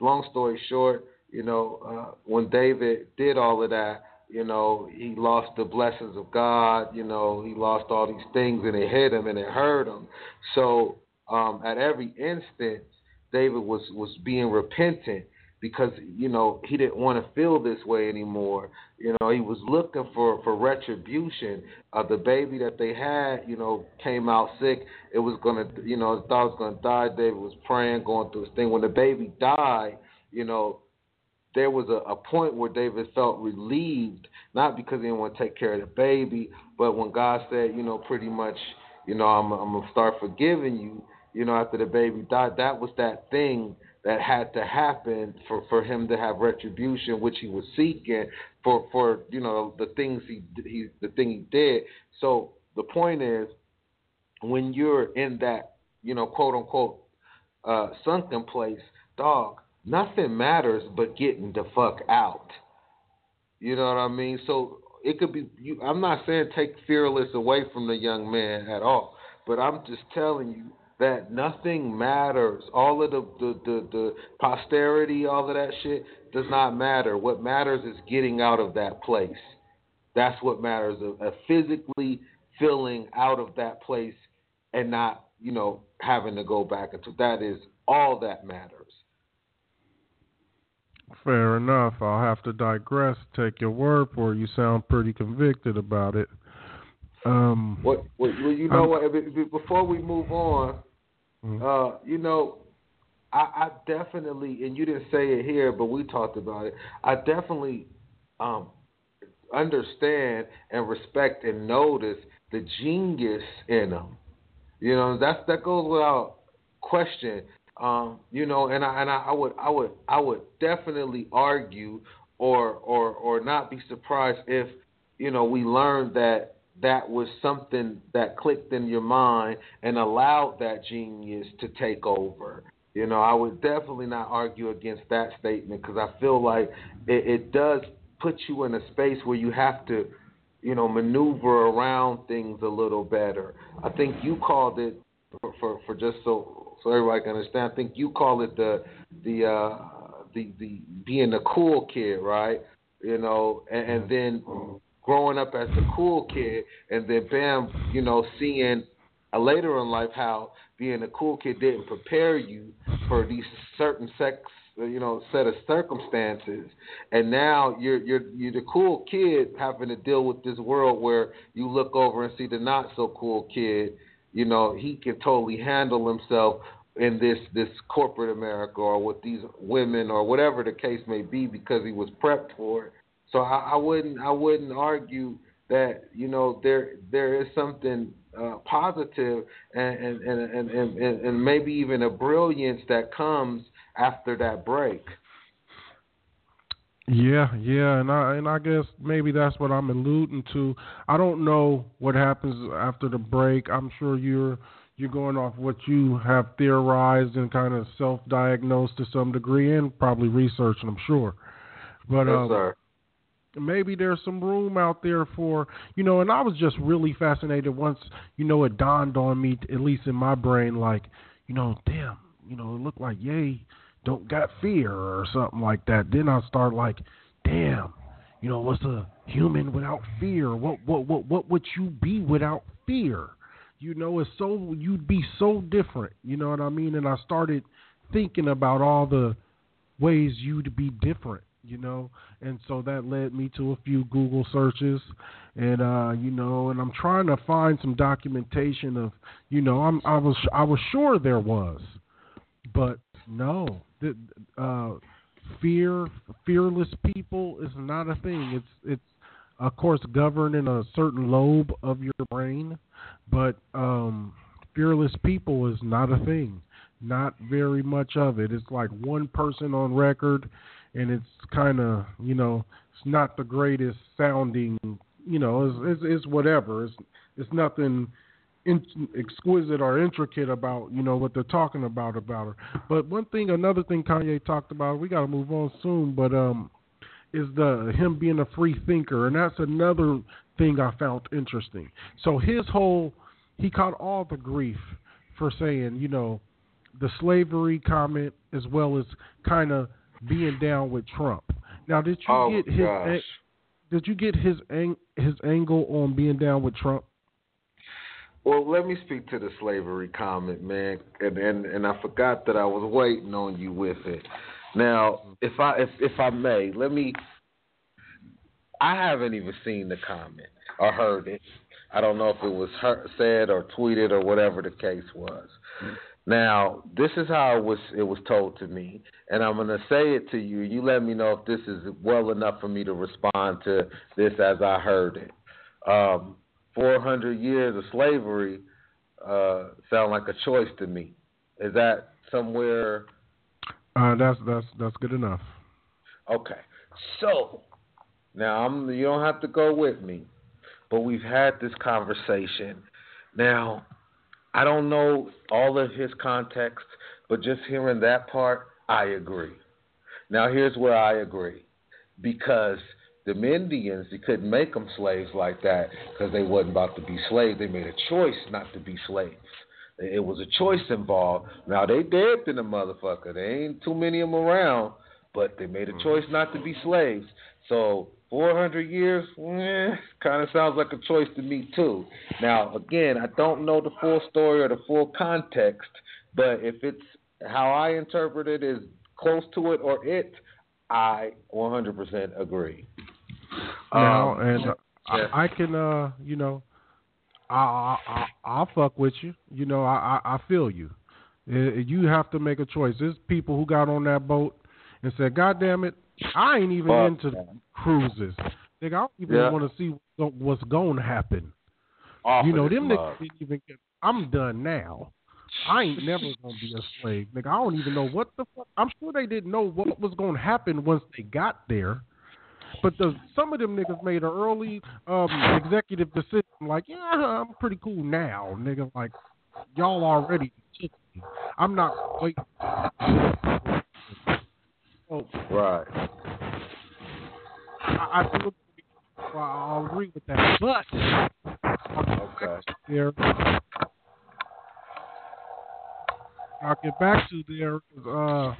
[0.00, 5.14] long story short, you know, uh, when David did all of that, you know, he
[5.16, 6.88] lost the blessings of God.
[6.92, 10.08] You know, he lost all these things, and it hit him and it hurt him.
[10.56, 10.96] So
[11.30, 12.82] um, at every instant,
[13.32, 15.26] David was was being repentant
[15.60, 18.70] because you know he didn't want to feel this way anymore.
[18.98, 21.62] You know, he was looking for for retribution.
[21.92, 24.80] Uh, the baby that they had, you know, came out sick.
[25.12, 27.14] It was gonna, you know, thought it was gonna die.
[27.14, 28.70] David was praying, going through his thing.
[28.70, 29.98] When the baby died,
[30.32, 30.80] you know,
[31.54, 35.42] there was a, a point where David felt relieved, not because he didn't want to
[35.42, 38.56] take care of the baby, but when God said, you know, pretty much,
[39.06, 41.02] you know, I'm, I'm gonna start forgiving you.
[41.32, 45.64] You know, after the baby died, that was that thing that had to happen for,
[45.68, 48.26] for him to have retribution, which he was seeking
[48.62, 51.82] for, for you know the things he he the thing he did.
[52.20, 53.48] So the point is,
[54.42, 57.00] when you're in that you know quote unquote
[57.64, 58.80] uh, sunken place,
[59.16, 62.48] dog, nothing matters but getting the fuck out.
[63.60, 64.38] You know what I mean?
[64.46, 65.46] So it could be.
[65.60, 69.16] You, I'm not saying take fearless away from the young man at all,
[69.46, 70.64] but I'm just telling you
[71.00, 72.62] that nothing matters.
[72.72, 77.18] All of the, the, the, the posterity, all of that shit does not matter.
[77.18, 79.30] What matters is getting out of that place.
[80.14, 80.98] That's what matters.
[81.00, 82.20] A, a physically
[82.58, 84.14] feeling out of that place
[84.72, 88.83] and not, you know, having to go back into that is all that matters.
[91.22, 91.94] Fair enough.
[92.00, 93.16] I'll have to digress.
[93.36, 94.38] Take your word for it.
[94.38, 96.28] You sound pretty convicted about it.
[97.24, 99.02] Um, what, what, well, you know what?
[99.50, 100.76] Before we move on,
[101.44, 101.64] mm-hmm.
[101.64, 102.58] uh, you know,
[103.32, 106.74] I, I, definitely, and you didn't say it here, but we talked about it.
[107.02, 107.86] I definitely
[108.40, 108.68] um,
[109.54, 112.18] understand and respect and notice
[112.52, 114.16] the genius in them.
[114.80, 116.36] You know, that's that goes without
[116.80, 117.42] question.
[117.80, 122.00] Um, you know, and I and I, I would I would I would definitely argue
[122.38, 124.68] or or or not be surprised if
[125.18, 130.56] you know we learned that that was something that clicked in your mind and allowed
[130.60, 132.64] that genius to take over.
[132.94, 136.70] You know, I would definitely not argue against that statement because I feel like
[137.06, 137.80] it, it does
[138.20, 140.06] put you in a space where you have to,
[140.62, 143.54] you know, maneuver around things a little better.
[143.82, 145.00] I think you called it
[145.40, 147.72] for for, for just so so everybody can understand.
[147.72, 148.84] I think you call it the
[149.24, 149.78] the uh,
[150.34, 152.60] the the being the cool kid, right?
[153.02, 154.44] You know, and, and then
[155.02, 158.84] growing up as the cool kid, and then bam, you know, seeing
[159.32, 162.72] a later in life how being a cool kid didn't prepare you
[163.08, 163.44] for these
[163.78, 164.38] certain sex,
[164.76, 166.66] you know, set of circumstances,
[167.12, 171.32] and now you're you're you're the cool kid having to deal with this world where
[171.54, 173.94] you look over and see the not so cool kid.
[174.32, 176.56] You know, he can totally handle himself
[176.96, 181.46] in this this corporate America or with these women or whatever the case may be
[181.46, 182.92] because he was prepped for it.
[183.32, 188.58] So I, I wouldn't I wouldn't argue that you know there there is something uh,
[188.64, 193.64] positive and and, and, and, and and maybe even a brilliance that comes
[193.96, 195.02] after that break.
[197.06, 200.74] Yeah, yeah, and I and I guess maybe that's what I'm alluding to.
[201.08, 203.68] I don't know what happens after the break.
[203.68, 204.58] I'm sure you're
[204.96, 209.96] you're going off what you have theorized and kind of self-diagnosed to some degree, and
[209.98, 210.88] probably researching.
[210.88, 211.34] I'm sure,
[212.08, 212.76] but yes, um, sir.
[213.56, 216.20] maybe there's some room out there for you know.
[216.20, 217.98] And I was just really fascinated once
[218.36, 221.04] you know it dawned on me, at least in my brain, like
[221.46, 223.66] you know, damn, you know, it looked like Ye
[224.04, 226.10] don't got fear or something like that.
[226.12, 226.98] Then I start like,
[227.44, 227.94] damn,
[228.40, 230.54] you know, what's a human without fear?
[230.54, 233.30] What what what what would you be without fear?
[233.84, 236.14] You know, it's so you'd be so different.
[236.22, 236.94] You know what I mean?
[236.94, 237.62] And I started
[238.14, 239.36] thinking about all the
[240.00, 241.44] ways you'd be different.
[241.62, 245.00] You know, and so that led me to a few Google searches,
[245.56, 249.12] and uh, you know, and I'm trying to find some documentation of,
[249.50, 251.80] you know, I'm I was I was sure there was,
[252.74, 254.14] but no, the,
[254.58, 254.92] uh,
[255.60, 256.06] fear,
[256.44, 258.52] fearless people is not a thing.
[258.54, 259.02] It's it's
[259.58, 262.78] of course governed in a certain lobe of your brain,
[263.30, 264.32] but um,
[264.74, 266.60] fearless people is not a thing.
[267.00, 268.52] Not very much of it.
[268.52, 270.48] It's like one person on record,
[270.94, 274.78] and it's kind of you know it's not the greatest sounding.
[275.26, 276.84] You know, it's it's, it's whatever.
[276.84, 276.94] It's
[277.36, 278.08] it's nothing
[278.64, 278.84] in,
[279.18, 282.56] exquisite or intricate about you know what they're talking about about her.
[282.88, 286.34] But one thing, another thing Kanye talked about, we got to move on soon, but
[286.34, 286.70] um,
[287.32, 290.20] is the him being a free thinker, and that's another
[290.58, 291.90] thing I found interesting.
[292.22, 293.12] So his whole
[293.58, 294.78] he caught all the grief
[295.38, 296.40] for saying you know
[297.00, 299.04] the slavery comment as well as
[299.46, 299.88] kind of
[300.28, 301.44] being down with Trump.
[301.86, 302.86] Now, did you oh, get his?
[302.86, 303.20] Gosh.
[303.90, 307.04] Did you get his ang- his angle on being down with Trump?
[308.44, 312.56] Well, let me speak to the slavery comment, man, and and, and I forgot that
[312.56, 314.26] I was waiting on you with it.
[314.74, 317.12] Now, if I if if I may, let me.
[318.84, 321.40] I haven't even seen the comment or heard it.
[321.90, 325.48] I don't know if it was heard, said or tweeted or whatever the case was.
[326.26, 329.78] Now, this is how it was it was told to me, and I'm going to
[329.88, 330.60] say it to you.
[330.60, 334.32] You let me know if this is well enough for me to respond to this
[334.34, 335.30] as I heard it.
[335.90, 336.36] Um,
[336.74, 338.60] 400 years of slavery
[339.26, 341.14] uh, sound like a choice to me.
[341.58, 343.06] Is that somewhere?
[343.96, 345.40] Uh, that's that's that's good enough.
[346.30, 346.60] Okay.
[347.20, 347.62] So
[348.34, 348.90] now I'm.
[348.90, 350.22] You don't have to go with me,
[350.90, 352.82] but we've had this conversation.
[353.36, 353.86] Now
[354.52, 356.86] I don't know all of his context,
[357.28, 359.54] but just hearing that part, I agree.
[360.30, 361.64] Now here's where I agree,
[362.20, 362.78] because
[363.26, 367.18] the Indians, you couldn't make them slaves like that because they wasn't about to be
[367.28, 367.58] slaves.
[367.58, 369.34] They made a choice not to be slaves.
[369.98, 371.48] It was a choice involved.
[371.66, 373.32] Now they dead in the motherfucker.
[373.32, 374.92] There ain't too many of them around,
[375.32, 376.02] but they made a mm-hmm.
[376.02, 377.26] choice not to be slaves.
[377.68, 382.04] So 400 years, eh, kind of sounds like a choice to me too.
[382.40, 385.88] Now again, I don't know the full story or the full context,
[386.34, 387.02] but if it's
[387.46, 388.78] how I interpret it is
[389.16, 390.34] close to it or it,
[390.90, 392.86] I 100% agree.
[393.92, 394.72] Now, Um, and yeah.
[395.06, 396.62] I, I can, uh, you know,
[397.50, 399.34] I, I, I I'll fuck with you.
[399.50, 400.90] You know, I, I, I feel you.
[401.46, 402.94] You have to make a choice.
[402.98, 404.56] There's people who got on that boat
[405.02, 405.94] and said, "God damn it,
[406.34, 407.60] I ain't even Fuck, into man.
[407.84, 408.34] Cruises.
[408.82, 409.50] Nigga, I don't even Yeah.
[409.50, 411.52] want to see what's, what's going to happen.
[412.44, 412.98] You know, them mug.
[412.98, 413.76] niggas didn't even get.
[414.02, 415.12] I'm done now.
[415.68, 417.46] I ain't never gonna be a slave, nigga.
[417.46, 418.66] I don't even know what the fuck.
[418.76, 422.00] I'm sure they didn't know what was gonna happen once they got there.
[422.82, 427.54] But the some of them niggas made an early um, executive decision, like, yeah, I'm
[427.60, 428.90] pretty cool now, nigga.
[428.94, 429.12] Like,
[429.76, 431.22] y'all already took me.
[431.56, 432.44] I'm not waiting.
[435.08, 435.86] So Right.
[437.84, 438.52] I, I do agree.
[439.34, 440.58] Well, I'll agree with that.
[440.60, 440.84] But
[441.96, 442.60] Okay.
[442.88, 443.12] there.
[446.62, 447.80] I'll get back to there.
[448.06, 448.54] Uh,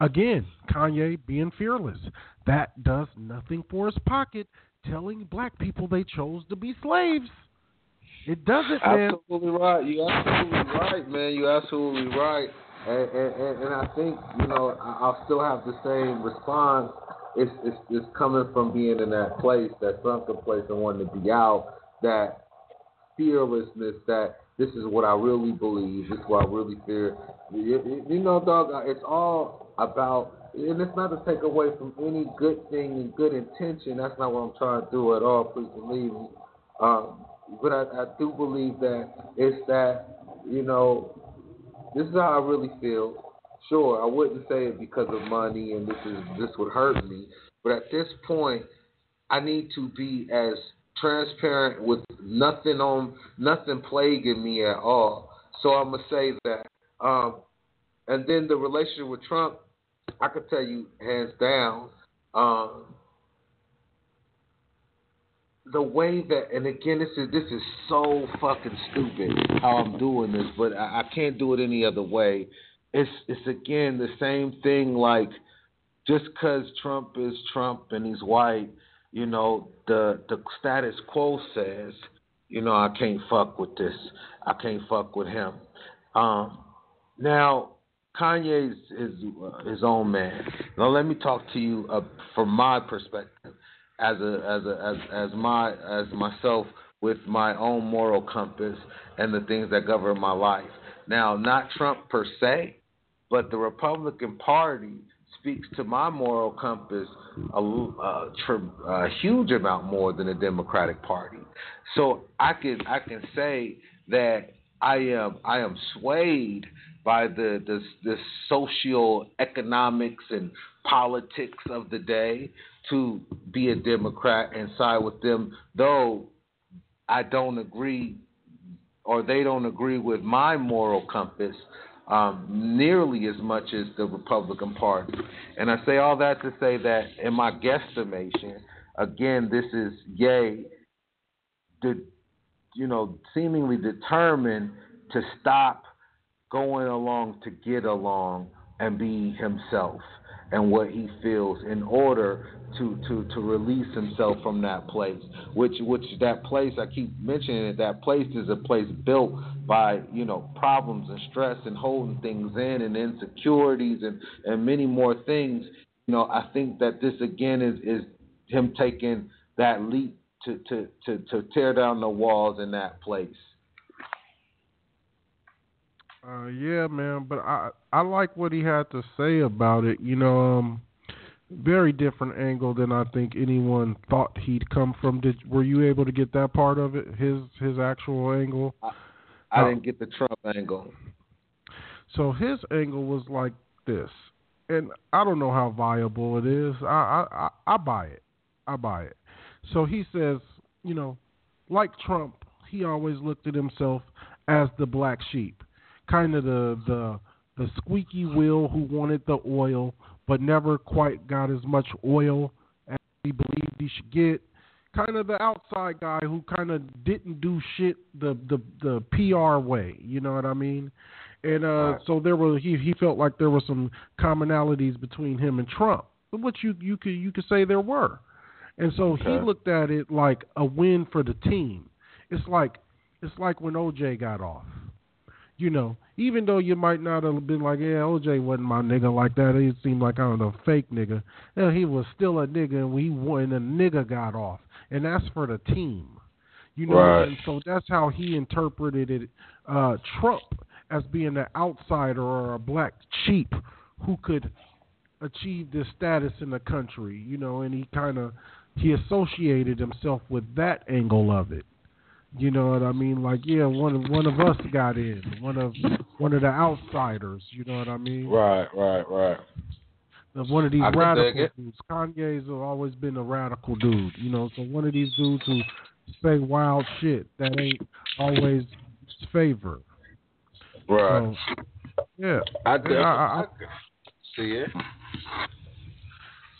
[0.00, 1.98] again, Kanye being fearless.
[2.46, 4.46] That does nothing for his pocket,
[4.88, 7.28] telling black people they chose to be slaves.
[8.26, 9.14] It doesn't, man.
[9.14, 9.86] Absolutely right.
[9.86, 11.32] You absolutely right, man.
[11.34, 12.48] You're absolutely right.
[12.86, 16.92] And, and, and, I think you know I- I'll still have the same response.
[17.36, 21.16] It's, it's it's coming from being in that place, that sunken place, and wanting to
[21.16, 21.74] be out.
[22.02, 22.46] That
[23.16, 23.96] fearlessness.
[24.06, 26.08] That this is what I really believe.
[26.08, 27.16] This is what I really fear.
[27.54, 28.70] You, you- know, dog.
[28.88, 33.34] It's all about, and it's not to take away from any good thing and good
[33.34, 33.98] intention.
[33.98, 35.44] That's not what I'm trying to do at all.
[35.44, 36.28] Please believe me.
[36.80, 37.24] Um,
[37.62, 41.14] but I, I do believe that it's that you know
[41.94, 43.27] this is how I really feel.
[43.68, 47.26] Sure, I wouldn't say it because of money and this is this would hurt me,
[47.62, 48.62] but at this point,
[49.30, 50.54] I need to be as
[50.96, 55.30] transparent with nothing on nothing plaguing me at all.
[55.62, 56.66] So I'm gonna say that.
[57.00, 57.36] Um,
[58.06, 59.58] and then the relationship with Trump,
[60.20, 61.90] I could tell you hands down,
[62.34, 62.84] um,
[65.72, 70.32] the way that, and again, this is this is so fucking stupid how I'm doing
[70.32, 72.48] this, but I, I can't do it any other way.
[72.92, 74.94] It's it's again the same thing.
[74.94, 75.30] Like
[76.06, 78.70] just because Trump is Trump and he's white,
[79.12, 81.92] you know, the the status quo says,
[82.48, 83.94] you know, I can't fuck with this.
[84.46, 85.54] I can't fuck with him.
[86.14, 86.58] Um,
[87.18, 87.72] now
[88.18, 89.12] Kanye's his
[89.42, 90.44] uh, his own man.
[90.76, 92.00] Now let me talk to you uh,
[92.34, 93.52] from my perspective
[94.00, 96.66] as a as a as as my as myself
[97.00, 98.76] with my own moral compass
[99.18, 100.64] and the things that govern my life.
[101.06, 102.76] Now, not Trump per se,
[103.30, 104.94] but the Republican Party
[105.38, 107.06] speaks to my moral compass
[107.54, 108.32] a, a,
[108.86, 111.38] a huge amount more than the Democratic Party.
[111.94, 113.76] So I can I can say
[114.08, 114.50] that
[114.80, 116.66] I am I am swayed
[117.04, 118.16] by the the, the
[118.48, 120.50] socio economics and
[120.84, 122.50] politics of the day
[122.90, 123.20] to
[123.52, 126.24] be a Democrat and side with them, though
[127.08, 128.16] I don't agree
[129.04, 131.56] or they don't agree with my moral compass
[132.08, 135.12] um, nearly as much as the Republican Party.
[135.56, 138.58] And I say all that to say that in my guesstimation,
[138.96, 140.64] again, this is Ye,
[141.82, 142.04] the,
[142.74, 144.70] you know, seemingly determined
[145.12, 145.84] to stop
[146.50, 148.48] going along to get along
[148.80, 150.00] and be himself
[150.50, 152.46] and what he feels in order
[152.78, 155.20] to, to, to release himself from that place.
[155.54, 159.32] Which which that place I keep mentioning it, that place is a place built
[159.68, 164.86] by, you know, problems and stress and holding things in and insecurities and, and many
[164.86, 165.64] more things.
[166.06, 168.02] You know, I think that this again is, is
[168.46, 173.28] him taking that leap to, to, to, to tear down the walls in that place.
[176.26, 179.98] Uh, yeah, man, but I I like what he had to say about it.
[180.00, 180.82] You know, um,
[181.50, 185.20] very different angle than I think anyone thought he'd come from.
[185.20, 187.06] Did were you able to get that part of it?
[187.14, 188.74] His his actual angle.
[188.82, 188.90] I,
[189.50, 190.92] I didn't get the Trump angle.
[192.16, 193.52] So his angle was like
[193.86, 194.10] this,
[194.68, 196.74] and I don't know how viable it is.
[196.82, 197.26] I I
[197.66, 198.22] I, I buy it.
[198.66, 199.16] I buy it.
[199.72, 200.38] So he says,
[200.82, 201.16] you know,
[201.68, 204.02] like Trump, he always looked at himself
[204.48, 205.62] as the black sheep
[206.08, 207.20] kind of the the
[207.56, 209.94] the squeaky wheel who wanted the oil
[210.26, 212.52] but never quite got as much oil
[212.88, 214.42] as he believed he should get.
[214.94, 219.58] Kind of the outside guy who kind of didn't do shit the the the PR
[219.58, 219.96] way.
[220.00, 220.90] You know what I mean?
[221.44, 222.00] And uh, right.
[222.06, 226.04] so there were he he felt like there were some commonalities between him and Trump,
[226.32, 228.18] which you you could you could say there were.
[228.78, 229.24] And so okay.
[229.24, 231.90] he looked at it like a win for the team.
[232.30, 232.78] It's like
[233.22, 234.64] it's like when OJ got off
[235.58, 239.12] you know, even though you might not have been like, yeah, OJ wasn't my nigga
[239.12, 239.54] like that.
[239.56, 241.22] He seemed like I don't know, fake nigga.
[241.56, 244.60] Yeah, he was still a nigga, and we when a nigga got off,
[244.90, 246.08] and that's for the team.
[246.74, 247.28] You know, right.
[247.28, 249.28] and so that's how he interpreted it.
[249.68, 250.42] Uh, Trump
[250.90, 252.94] as being an outsider or a black
[253.26, 253.52] sheep
[254.06, 254.50] who could
[255.20, 257.24] achieve this status in the country.
[257.26, 258.32] You know, and he kind of
[258.76, 261.66] he associated himself with that angle of it.
[262.36, 263.22] You know what I mean?
[263.22, 265.74] Like, yeah, one of one of us got in, one of
[266.18, 267.42] one of the outsiders.
[267.50, 268.28] You know what I mean?
[268.28, 269.38] Right, right, right.
[270.34, 271.76] One of these radical dudes.
[271.90, 274.12] Kanye's always been a radical dude.
[274.16, 275.60] You know, so one of these dudes who
[276.22, 277.80] say wild shit that ain't
[278.18, 278.64] always
[279.32, 279.80] favor.
[280.88, 281.34] Right.
[281.46, 281.64] So,
[282.18, 282.40] yeah.
[282.64, 283.44] I, I, I, I
[284.36, 284.70] see it.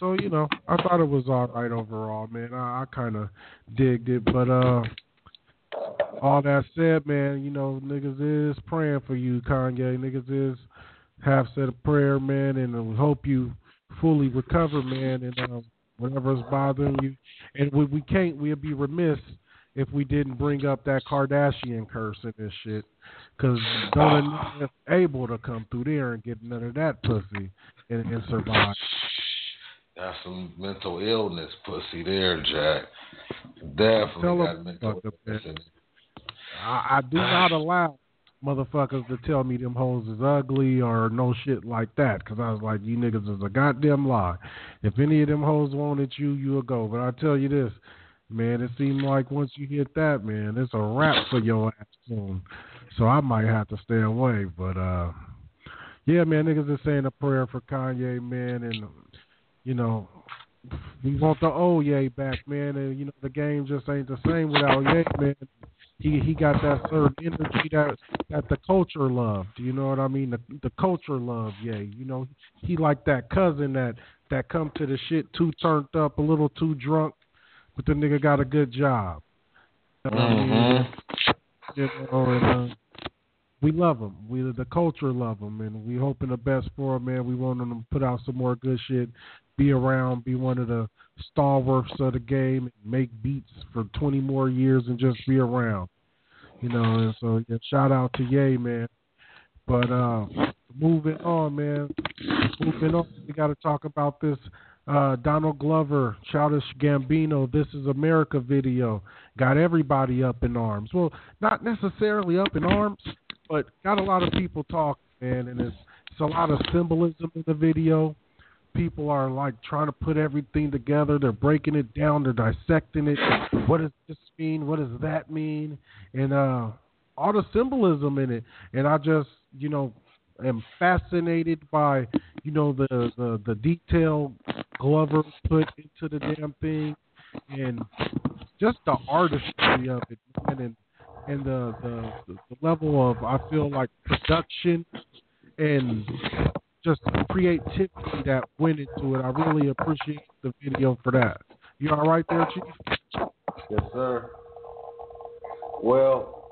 [0.00, 2.54] So you know, I thought it was all right overall, man.
[2.54, 3.28] I, I kind of
[3.76, 4.82] digged it, but uh
[6.22, 9.96] all that said, man, you know, niggas is praying for you, Kanye.
[9.96, 10.58] Niggas is
[11.24, 13.52] have said a prayer, man, and we hope you
[14.00, 15.60] fully recover, man, and uh,
[15.98, 17.16] whatever's bothering you.
[17.54, 19.18] And we, we can't, we'd be remiss
[19.74, 22.84] if we didn't bring up that Kardashian curse in this shit.
[23.36, 23.58] Because
[23.92, 27.50] don't able to come through there and get none of that pussy
[27.90, 28.74] and, and survive.
[29.96, 32.84] That's some mental illness pussy there, Jack.
[33.76, 35.58] Definitely got mental illness.
[36.62, 37.98] I, I do not allow
[38.44, 42.24] motherfuckers to tell me them hoes is ugly or no shit like that.
[42.24, 44.36] Cause I was like, you niggas is a goddamn lie.
[44.82, 46.86] If any of them hoes wanted you, you'll go.
[46.86, 47.72] But I tell you this,
[48.30, 51.86] man, it seemed like once you hit that, man, it's a wrap for your ass
[52.06, 52.42] soon.
[52.96, 54.44] So I might have to stay away.
[54.44, 55.12] But uh
[56.06, 58.86] yeah, man, niggas is saying a prayer for Kanye, man, and
[59.64, 60.08] you know,
[61.04, 64.18] we want the old Ye back, man, and you know the game just ain't the
[64.26, 65.36] same without Ye, man.
[66.00, 67.96] He he got that certain energy that
[68.30, 69.48] that the culture loved.
[69.56, 70.30] You know what I mean?
[70.30, 73.96] The the culture loved Yeah, You know, he like that cousin that
[74.30, 77.14] that come to the shit too turned up, a little too drunk,
[77.74, 79.22] but the nigga got a good job.
[80.04, 80.48] You know what I mean?
[80.48, 81.80] Mm-hmm.
[81.80, 82.74] You know, and, uh,
[83.60, 84.14] we love him.
[84.28, 87.26] We the culture love him, and we hoping the best for him, man.
[87.26, 89.08] We want him to put out some more good shit,
[89.56, 90.88] be around, be one of the
[91.30, 95.88] stalwarts of the game, make beats for 20 more years, and just be around.
[96.60, 98.88] You know, and so yeah, shout out to Ye, man.
[99.66, 100.26] But uh,
[100.78, 101.88] moving on, man.
[102.60, 104.38] Moving on, we got to talk about this
[104.88, 109.02] uh, Donald Glover, Childish Gambino, This Is America video.
[109.38, 110.90] Got everybody up in arms.
[110.94, 112.98] Well, not necessarily up in arms,
[113.48, 115.76] but got a lot of people talking, man, and it's,
[116.10, 118.16] it's a lot of symbolism in the video.
[118.74, 121.18] People are like trying to put everything together.
[121.18, 122.22] They're breaking it down.
[122.22, 123.18] They're dissecting it.
[123.66, 124.66] What does this mean?
[124.66, 125.78] What does that mean?
[126.14, 126.70] And uh,
[127.16, 128.44] all the symbolism in it.
[128.72, 129.92] And I just, you know,
[130.44, 132.06] am fascinated by,
[132.44, 134.32] you know, the the, the detail
[134.78, 136.94] Glover put into the damn thing,
[137.50, 137.80] and
[138.60, 140.76] just the artistry of it, and
[141.26, 144.84] and the, the the level of I feel like production
[145.58, 146.06] and
[146.84, 147.00] just
[147.30, 147.88] creativity
[148.24, 149.22] that went into it.
[149.22, 151.40] I really appreciate the video for that.
[151.78, 152.64] You all right there, Chief?
[153.70, 154.30] Yes, sir.
[155.82, 156.50] Well,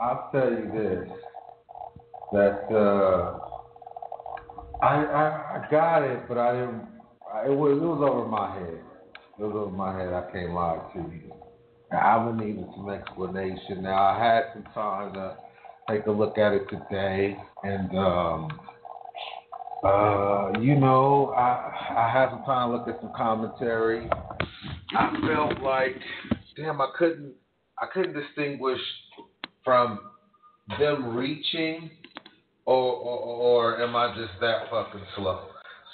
[0.00, 1.08] I'll tell you this:
[2.32, 3.38] that uh,
[4.82, 6.82] I, I I got it, but I didn't.
[7.32, 8.80] I, it was it was over my head.
[9.38, 10.12] It was over my head.
[10.12, 11.32] I can't lie to you.
[11.92, 13.82] I would need some explanation.
[13.82, 15.36] Now I had some time to
[15.88, 18.60] take a look at it today, and um,
[19.84, 24.08] uh, you know, I I had some time to look at some commentary.
[24.96, 25.96] I felt like,
[26.56, 27.32] damn, I couldn't
[27.80, 28.80] I couldn't distinguish
[29.64, 29.98] from
[30.78, 31.90] them reaching,
[32.64, 35.46] or or, or am I just that fucking slow?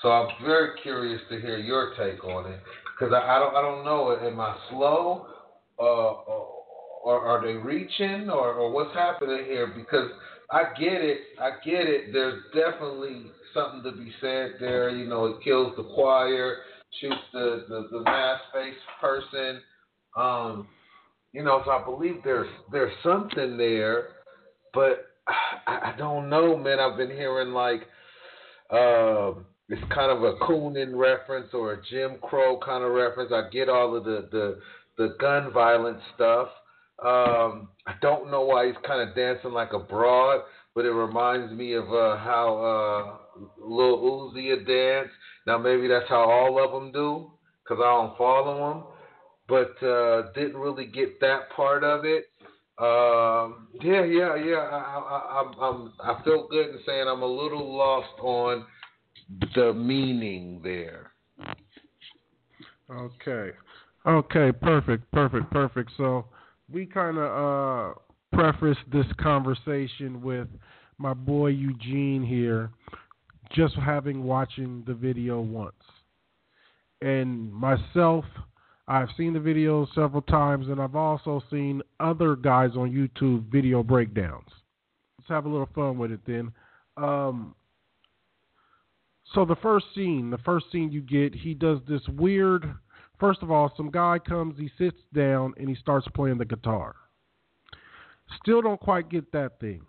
[0.03, 2.61] So I'm very curious to hear your take on it,
[2.99, 4.17] because I, I don't I don't know.
[4.21, 5.27] Am I slow?
[5.79, 6.13] uh,
[7.09, 9.73] or are they reaching, or, or what's happening here?
[9.75, 10.11] Because
[10.51, 12.13] I get it, I get it.
[12.13, 14.91] There's definitely something to be said there.
[14.91, 16.57] You know, it kills the choir,
[17.01, 19.63] shoots the the, the mass face person.
[20.19, 20.69] Um,
[21.33, 24.09] you know, so I believe there's there's something there,
[24.75, 25.07] but
[25.67, 26.79] I, I don't know, man.
[26.79, 27.81] I've been hearing like.
[28.71, 29.33] Uh,
[29.71, 33.33] it's kind of a Coonan reference or a Jim Crow kind of reference.
[33.33, 34.59] I get all of the, the
[34.99, 36.49] the gun violence stuff.
[37.01, 40.43] Um, I don't know why he's kind of dancing like a broad,
[40.75, 45.11] but it reminds me of uh, how uh, Lil Uzi dance.
[45.47, 47.31] Now maybe that's how all of them do,
[47.67, 48.85] cause I don't follow them.
[49.49, 52.25] But uh, didn't really get that part of it.
[52.79, 54.69] Um, yeah, yeah, yeah.
[54.71, 58.67] I, I, I'm, I feel good in saying I'm a little lost on
[59.55, 61.13] the meaning there.
[62.91, 63.51] Okay.
[64.07, 65.91] Okay, perfect, perfect, perfect.
[65.97, 66.27] So
[66.71, 67.95] we kind of uh,
[68.33, 70.49] preface this conversation with
[70.99, 72.71] my boy Eugene here,
[73.53, 75.75] just having watching the video once,
[77.01, 78.25] and myself.
[78.91, 83.83] I've seen the video several times, and I've also seen other guys on YouTube video
[83.83, 84.49] breakdowns.
[85.19, 86.51] Let's have a little fun with it then.
[86.97, 87.55] Um,
[89.35, 92.75] so the first scene, the first scene you get, he does this weird
[93.19, 96.95] First of all, some guy comes, he sits down, and he starts playing the guitar.
[98.43, 99.83] Still don't quite get that thing.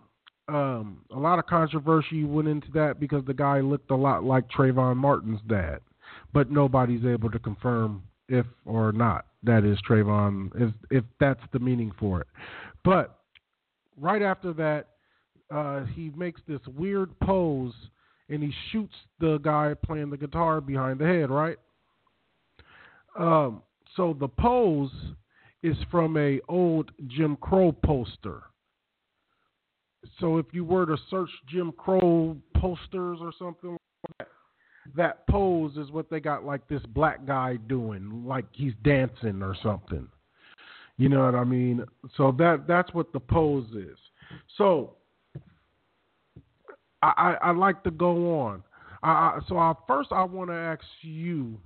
[0.48, 4.50] Um, a lot of controversy went into that because the guy looked a lot like
[4.50, 5.80] Trayvon Martin's dad,
[6.34, 11.60] but nobody's able to confirm if or not that is Trayvon, if if that's the
[11.60, 12.28] meaning for it.
[12.84, 13.20] But
[13.98, 14.88] right after that,
[15.54, 17.74] uh, he makes this weird pose
[18.30, 21.58] and he shoots the guy playing the guitar behind the head, right?
[23.20, 23.62] Um,
[23.96, 24.92] so the pose
[25.62, 28.44] is from a old Jim Crow poster.
[30.20, 33.80] So if you were to search Jim Crow posters or something like
[34.20, 34.28] that,
[34.96, 39.56] that pose is what they got like this black guy doing, like he's dancing or
[39.62, 40.08] something.
[40.98, 41.84] You know what I mean?
[42.16, 43.98] So that that's what the pose is.
[44.58, 44.96] So
[47.02, 47.12] I
[47.42, 48.64] I, I like to go on.
[49.04, 51.60] I, I so I, first I want to ask you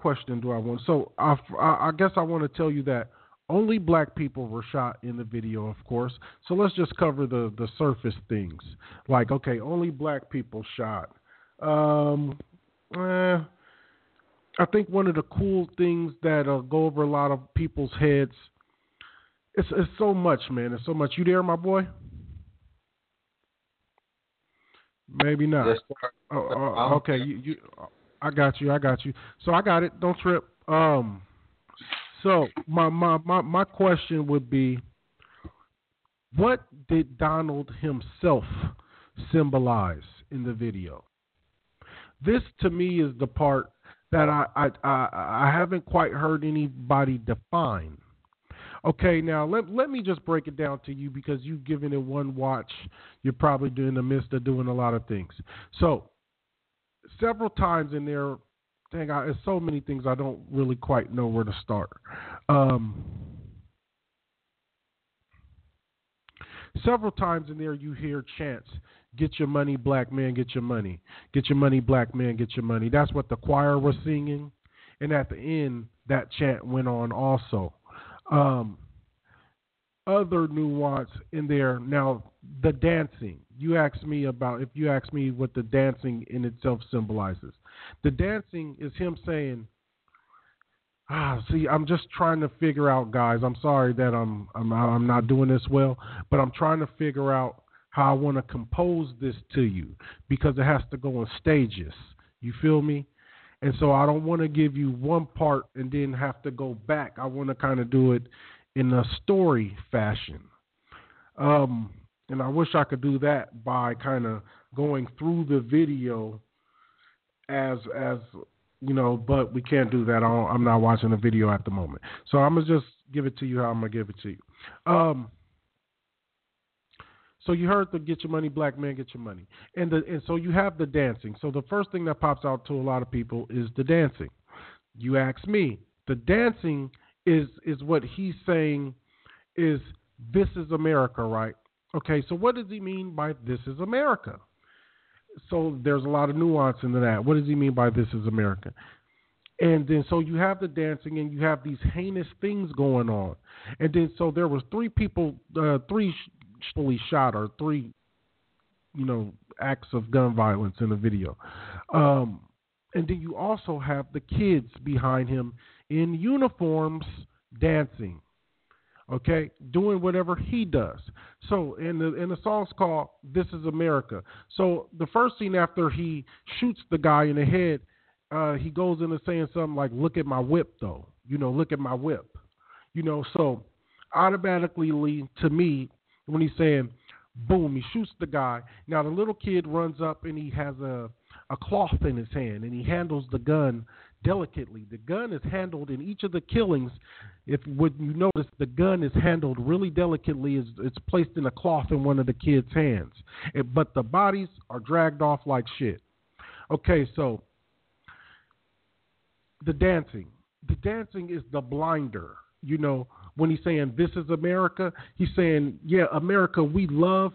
[0.00, 0.80] question do I want?
[0.86, 3.10] So I, I guess I want to tell you that
[3.48, 6.12] only black people were shot in the video, of course.
[6.46, 8.62] So let's just cover the the surface things.
[9.08, 11.10] Like, okay, only black people shot.
[11.60, 12.38] Um,
[12.94, 13.38] eh,
[14.58, 17.92] I think one of the cool things that uh, go over a lot of people's
[17.98, 18.32] heads.
[19.54, 20.72] It's it's so much, man.
[20.72, 21.14] It's so much.
[21.16, 21.86] You there, my boy?
[25.12, 25.66] Maybe not.
[25.66, 25.78] Yes,
[26.32, 27.56] Oh, oh, okay, you, you,
[28.22, 28.72] I got you.
[28.72, 29.12] I got you.
[29.44, 29.98] So I got it.
[30.00, 30.44] Don't trip.
[30.68, 31.22] Um,
[32.22, 34.78] so my my my my question would be,
[36.36, 38.44] what did Donald himself
[39.32, 41.04] symbolize in the video?
[42.24, 43.72] This to me is the part
[44.12, 45.08] that I I I,
[45.46, 47.96] I haven't quite heard anybody define.
[48.84, 52.02] Okay, now let let me just break it down to you because you've given it
[52.02, 52.70] one watch.
[53.22, 55.32] You're probably in the midst of doing a lot of things.
[55.78, 56.10] So
[57.18, 58.36] several times in there,
[58.92, 61.90] dang, I, there's so many things I don't really quite know where to start.
[62.48, 63.04] Um,
[66.84, 68.68] several times in there, you hear chants.
[69.16, 71.00] Get your money, black man, get your money.
[71.32, 72.88] Get your money, black man, get your money.
[72.88, 74.52] That's what the choir was singing.
[75.00, 77.72] And at the end, that chant went on also.
[78.30, 78.78] Um,
[80.10, 81.78] other nuance in there.
[81.78, 82.22] Now,
[82.62, 83.38] the dancing.
[83.58, 87.52] You asked me about if you ask me what the dancing in itself symbolizes.
[88.02, 89.66] The dancing is him saying,
[91.08, 93.40] "Ah, see, I'm just trying to figure out, guys.
[93.42, 95.98] I'm sorry that I'm I'm I'm not doing this well,
[96.30, 99.88] but I'm trying to figure out how I want to compose this to you
[100.28, 101.92] because it has to go in stages.
[102.40, 103.06] You feel me?
[103.62, 106.74] And so I don't want to give you one part and then have to go
[106.86, 107.18] back.
[107.18, 108.22] I want to kind of do it
[108.76, 110.40] in a story fashion.
[111.36, 111.90] Um,
[112.28, 114.42] and I wish I could do that by kind of
[114.74, 116.40] going through the video
[117.48, 118.18] as as
[118.80, 120.22] you know, but we can't do that.
[120.22, 123.46] I'm not watching the video at the moment, so I'm gonna just give it to
[123.46, 124.38] you how I'm gonna give it to you.
[124.86, 125.30] Um,
[127.40, 129.46] so you heard the "Get Your Money, Black Man, Get Your Money,"
[129.76, 131.34] and the and so you have the dancing.
[131.40, 134.30] So the first thing that pops out to a lot of people is the dancing.
[134.96, 136.90] You ask me, the dancing
[137.26, 138.94] is is what he's saying
[139.56, 139.80] is
[140.32, 141.54] this is America, right?
[141.94, 144.38] Okay, so what does he mean by this is America?
[145.48, 147.24] So there's a lot of nuance into that.
[147.24, 148.72] What does he mean by this is America?
[149.60, 153.36] And then so you have the dancing and you have these heinous things going on.
[153.78, 156.14] And then so there was three people, uh, three
[156.74, 157.92] fully shot or three,
[158.94, 161.36] you know, acts of gun violence in the video.
[161.92, 162.40] Um,
[162.94, 165.54] and then you also have the kids behind him
[165.90, 167.04] in uniforms
[167.60, 168.20] dancing.
[169.12, 171.00] Okay, doing whatever he does.
[171.48, 174.22] So, in the in the song's called "This Is America."
[174.56, 176.24] So, the first scene after he
[176.60, 177.80] shoots the guy in the head,
[178.30, 181.72] uh, he goes into saying something like, "Look at my whip, though." You know, look
[181.72, 182.38] at my whip.
[182.94, 183.64] You know, so
[184.14, 185.88] automatically to me,
[186.26, 186.90] when he's saying
[187.48, 188.60] boom, he shoots the guy.
[188.86, 191.10] Now the little kid runs up and he has a
[191.50, 193.84] a cloth in his hand and he handles the gun
[194.22, 194.86] delicately.
[194.90, 196.92] The gun is handled in each of the killings.
[197.46, 200.56] If what you notice, the gun is handled really delicately.
[200.56, 203.12] It's, it's placed in a cloth in one of the kids' hands,
[203.54, 206.00] it, but the bodies are dragged off like shit.
[206.70, 207.42] Okay, so
[209.64, 210.26] the dancing.
[210.68, 212.36] The dancing is the blinder.
[212.62, 213.06] You know,
[213.36, 217.32] when he's saying this is America, he's saying, yeah, America, we love,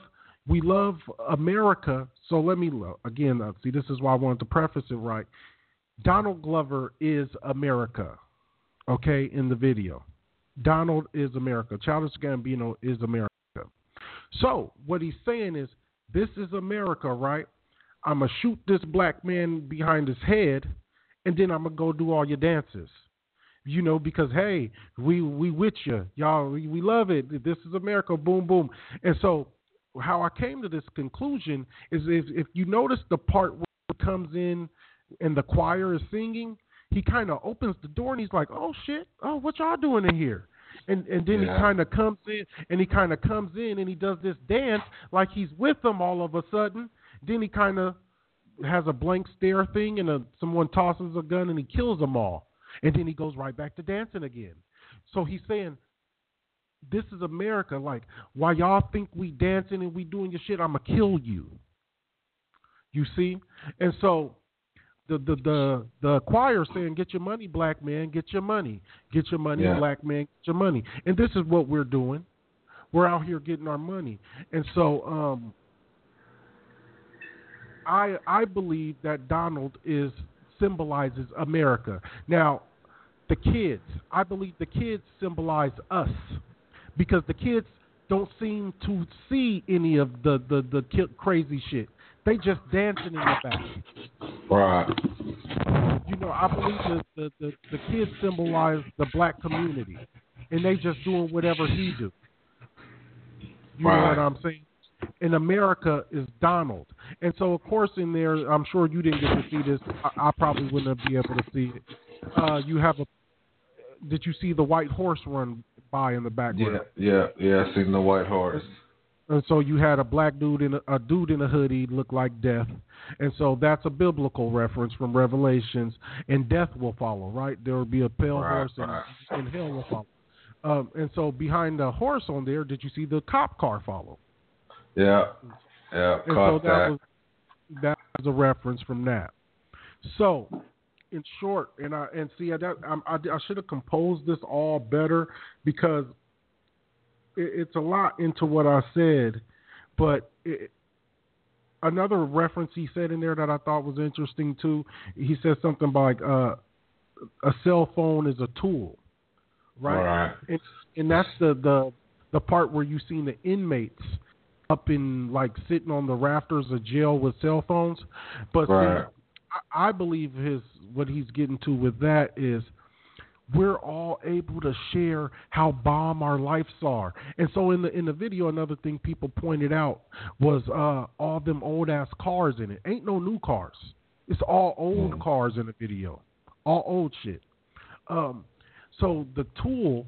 [0.47, 0.97] we love
[1.29, 2.07] America.
[2.29, 2.71] So let me
[3.05, 3.71] again uh, see.
[3.71, 5.25] This is why I wanted to preface it right.
[6.03, 8.17] Donald Glover is America,
[8.89, 10.03] okay, in the video.
[10.61, 11.77] Donald is America.
[11.81, 13.29] Childish Gambino is America.
[14.41, 15.69] So what he's saying is,
[16.13, 17.45] this is America, right?
[18.03, 20.67] I'm gonna shoot this black man behind his head,
[21.25, 22.89] and then I'm gonna go do all your dances
[23.65, 26.49] you know, because hey, we we with you, y'all.
[26.49, 27.43] We, we love it.
[27.43, 28.15] This is America.
[28.15, 28.69] Boom, boom.
[29.03, 29.47] And so,
[29.99, 33.97] how I came to this conclusion is if if you notice the part where it
[33.99, 34.69] comes in
[35.21, 36.57] and the choir is singing,
[36.91, 39.07] he kind of opens the door and he's like, "Oh shit!
[39.21, 40.47] Oh, what y'all doing in here?"
[40.87, 41.53] And and then yeah.
[41.53, 44.35] he kind of comes in and he kind of comes in and he does this
[44.47, 46.89] dance like he's with them all of a sudden.
[47.25, 47.95] Then he kind of
[48.63, 52.15] has a blank stare thing and a, someone tosses a gun and he kills them
[52.15, 52.47] all.
[52.83, 54.55] And then he goes right back to dancing again.
[55.13, 55.77] So he's saying,
[56.91, 57.77] This is America.
[57.77, 58.03] Like,
[58.33, 61.49] why y'all think we dancing and we doing your shit, I'ma kill you.
[62.91, 63.37] You see?
[63.79, 64.35] And so
[65.07, 68.09] the the the the choir saying, "Get your money, black man.
[68.09, 68.81] Get your money.
[69.11, 69.77] Get your money, yeah.
[69.77, 70.21] black man.
[70.21, 72.25] Get your money." And this is what we're doing.
[72.91, 74.19] We're out here getting our money.
[74.51, 75.53] And so, um,
[77.85, 80.11] I I believe that Donald is
[80.59, 82.01] symbolizes America.
[82.27, 82.61] Now,
[83.29, 83.81] the kids,
[84.11, 86.09] I believe the kids symbolize us
[86.97, 87.67] because the kids
[88.07, 91.89] don't seem to see any of the the, the crazy shit.
[92.25, 93.59] They just dancing in the back.
[94.49, 94.87] Right.
[96.07, 99.97] You know, I believe the, the, the, the kids symbolize the black community,
[100.49, 102.11] and they just doing whatever he do.
[103.77, 104.01] You right.
[104.01, 104.61] know what I'm saying?
[105.21, 106.87] In America is Donald,
[107.21, 109.79] and so of course in there, I'm sure you didn't get to see this.
[110.03, 111.83] I, I probably wouldn't be able to see it.
[112.37, 113.05] Uh, you have a.
[114.07, 116.79] Did you see the white horse run by in the background?
[116.95, 117.65] Yeah, yeah, yeah.
[117.65, 118.63] I seen the white horse.
[119.27, 122.11] And so you had a black dude in a, a dude in a hoodie look
[122.13, 122.67] like death,
[123.19, 125.93] and so that's a biblical reference from Revelations.
[126.27, 127.57] And death will follow, right?
[127.65, 129.03] There will be a pale right, horse, and, right.
[129.31, 130.05] and hell will follow.
[130.63, 134.19] Um, and so behind the horse on there, did you see the cop car follow?
[134.95, 135.25] Yeah,
[135.91, 136.99] yeah, and so that, was
[137.81, 139.31] that was a reference from that.
[140.17, 140.47] So,
[141.11, 145.29] in short, and I and see, I, I, I should have composed this all better
[145.63, 146.05] because
[147.35, 149.41] it's a lot into what I said,
[149.97, 150.71] but it,
[151.83, 154.85] another reference he said in there that I thought was interesting too.
[155.15, 156.55] He said something like uh,
[157.43, 158.97] a cell phone is a tool,
[159.79, 160.03] right?
[160.03, 160.35] Right.
[160.49, 160.59] And,
[160.97, 161.93] and that's the the
[162.31, 164.03] the part where you seen the inmates
[164.69, 167.99] up in like sitting on the rafters of jail with cell phones.
[168.53, 169.03] But Right.
[169.03, 169.11] see,
[169.73, 170.61] I, I believe his
[170.93, 172.63] what he's getting to with that is
[173.53, 177.13] we're all able to share how bomb our lives are.
[177.37, 180.01] And so in the in the video, another thing people pointed out
[180.39, 182.81] was uh, all them old ass cars in it.
[182.87, 183.75] Ain't no new cars.
[184.27, 186.21] It's all old cars in the video,
[186.63, 187.41] all old shit.
[188.07, 188.45] Um,
[188.99, 190.07] so the tool,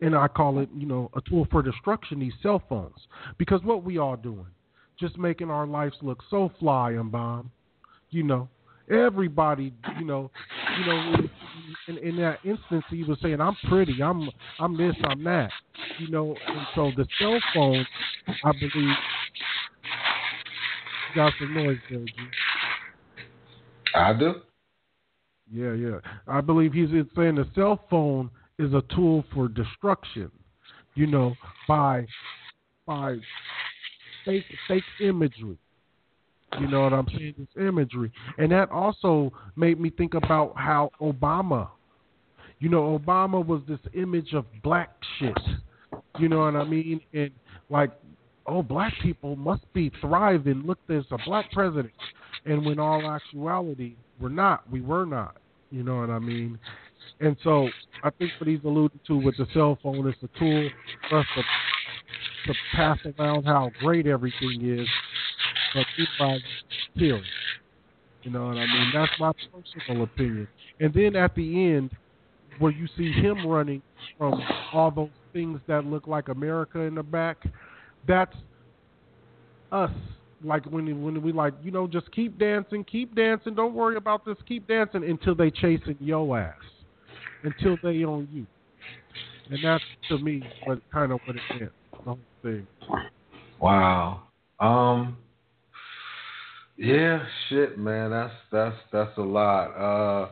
[0.00, 2.20] and I call it, you know, a tool for destruction.
[2.20, 2.96] These cell phones,
[3.36, 4.46] because what we all doing,
[4.98, 7.50] just making our lives look so fly and bomb.
[8.10, 8.48] You know,
[8.90, 10.30] everybody, you know,
[10.78, 11.16] you know,
[11.88, 14.28] in, in that instance, he was saying, "I'm pretty, I'm,
[14.58, 15.50] I'm this, I'm that,"
[15.98, 16.34] you know.
[16.46, 17.86] And so the cell phone,
[18.44, 18.96] I believe,
[21.14, 22.12] got some noise there, G.
[23.94, 24.34] I do.
[25.50, 25.98] Yeah, yeah.
[26.26, 30.30] I believe he's saying the cell phone is a tool for destruction.
[30.94, 31.34] You know,
[31.66, 32.06] by
[32.86, 33.16] by
[34.24, 35.58] fake fake imagery.
[36.60, 37.34] You know what I'm saying?
[37.38, 41.68] This imagery, and that also made me think about how Obama.
[42.58, 45.38] You know, Obama was this image of black shit.
[46.18, 47.00] You know what I mean?
[47.12, 47.30] And
[47.70, 47.90] like,
[48.46, 50.62] oh, black people must be thriving.
[50.66, 51.92] Look, there's a black president.
[52.46, 54.68] And when all actuality, we're not.
[54.70, 55.36] We were not.
[55.70, 56.58] You know what I mean?
[57.20, 57.68] And so
[58.02, 60.70] I think what he's alluding to with the cell phone is a tool
[61.08, 61.42] for us to,
[62.46, 64.88] to pass around how great everything is,
[65.74, 65.86] but
[66.18, 66.38] by
[66.98, 67.20] kill.
[68.22, 68.90] You know what I mean?
[68.94, 70.48] That's my personal opinion.
[70.80, 71.90] And then at the end,
[72.58, 73.82] where you see him running
[74.16, 74.40] from
[74.72, 77.38] all those things that look like America in the back,
[78.06, 78.34] that's
[79.70, 79.90] us.
[80.42, 83.54] Like when when we like, you know, just keep dancing, keep dancing.
[83.54, 84.36] Don't worry about this.
[84.46, 86.54] Keep dancing until they chasing your ass,
[87.42, 88.46] until they own you.
[89.50, 91.72] And that's to me what kind of what it meant.
[91.92, 92.66] The whole thing.
[93.60, 94.22] Wow.
[94.60, 95.16] Um.
[96.78, 98.10] Yeah, shit, man.
[98.10, 99.66] That's that's that's a lot.
[99.76, 100.28] Uh,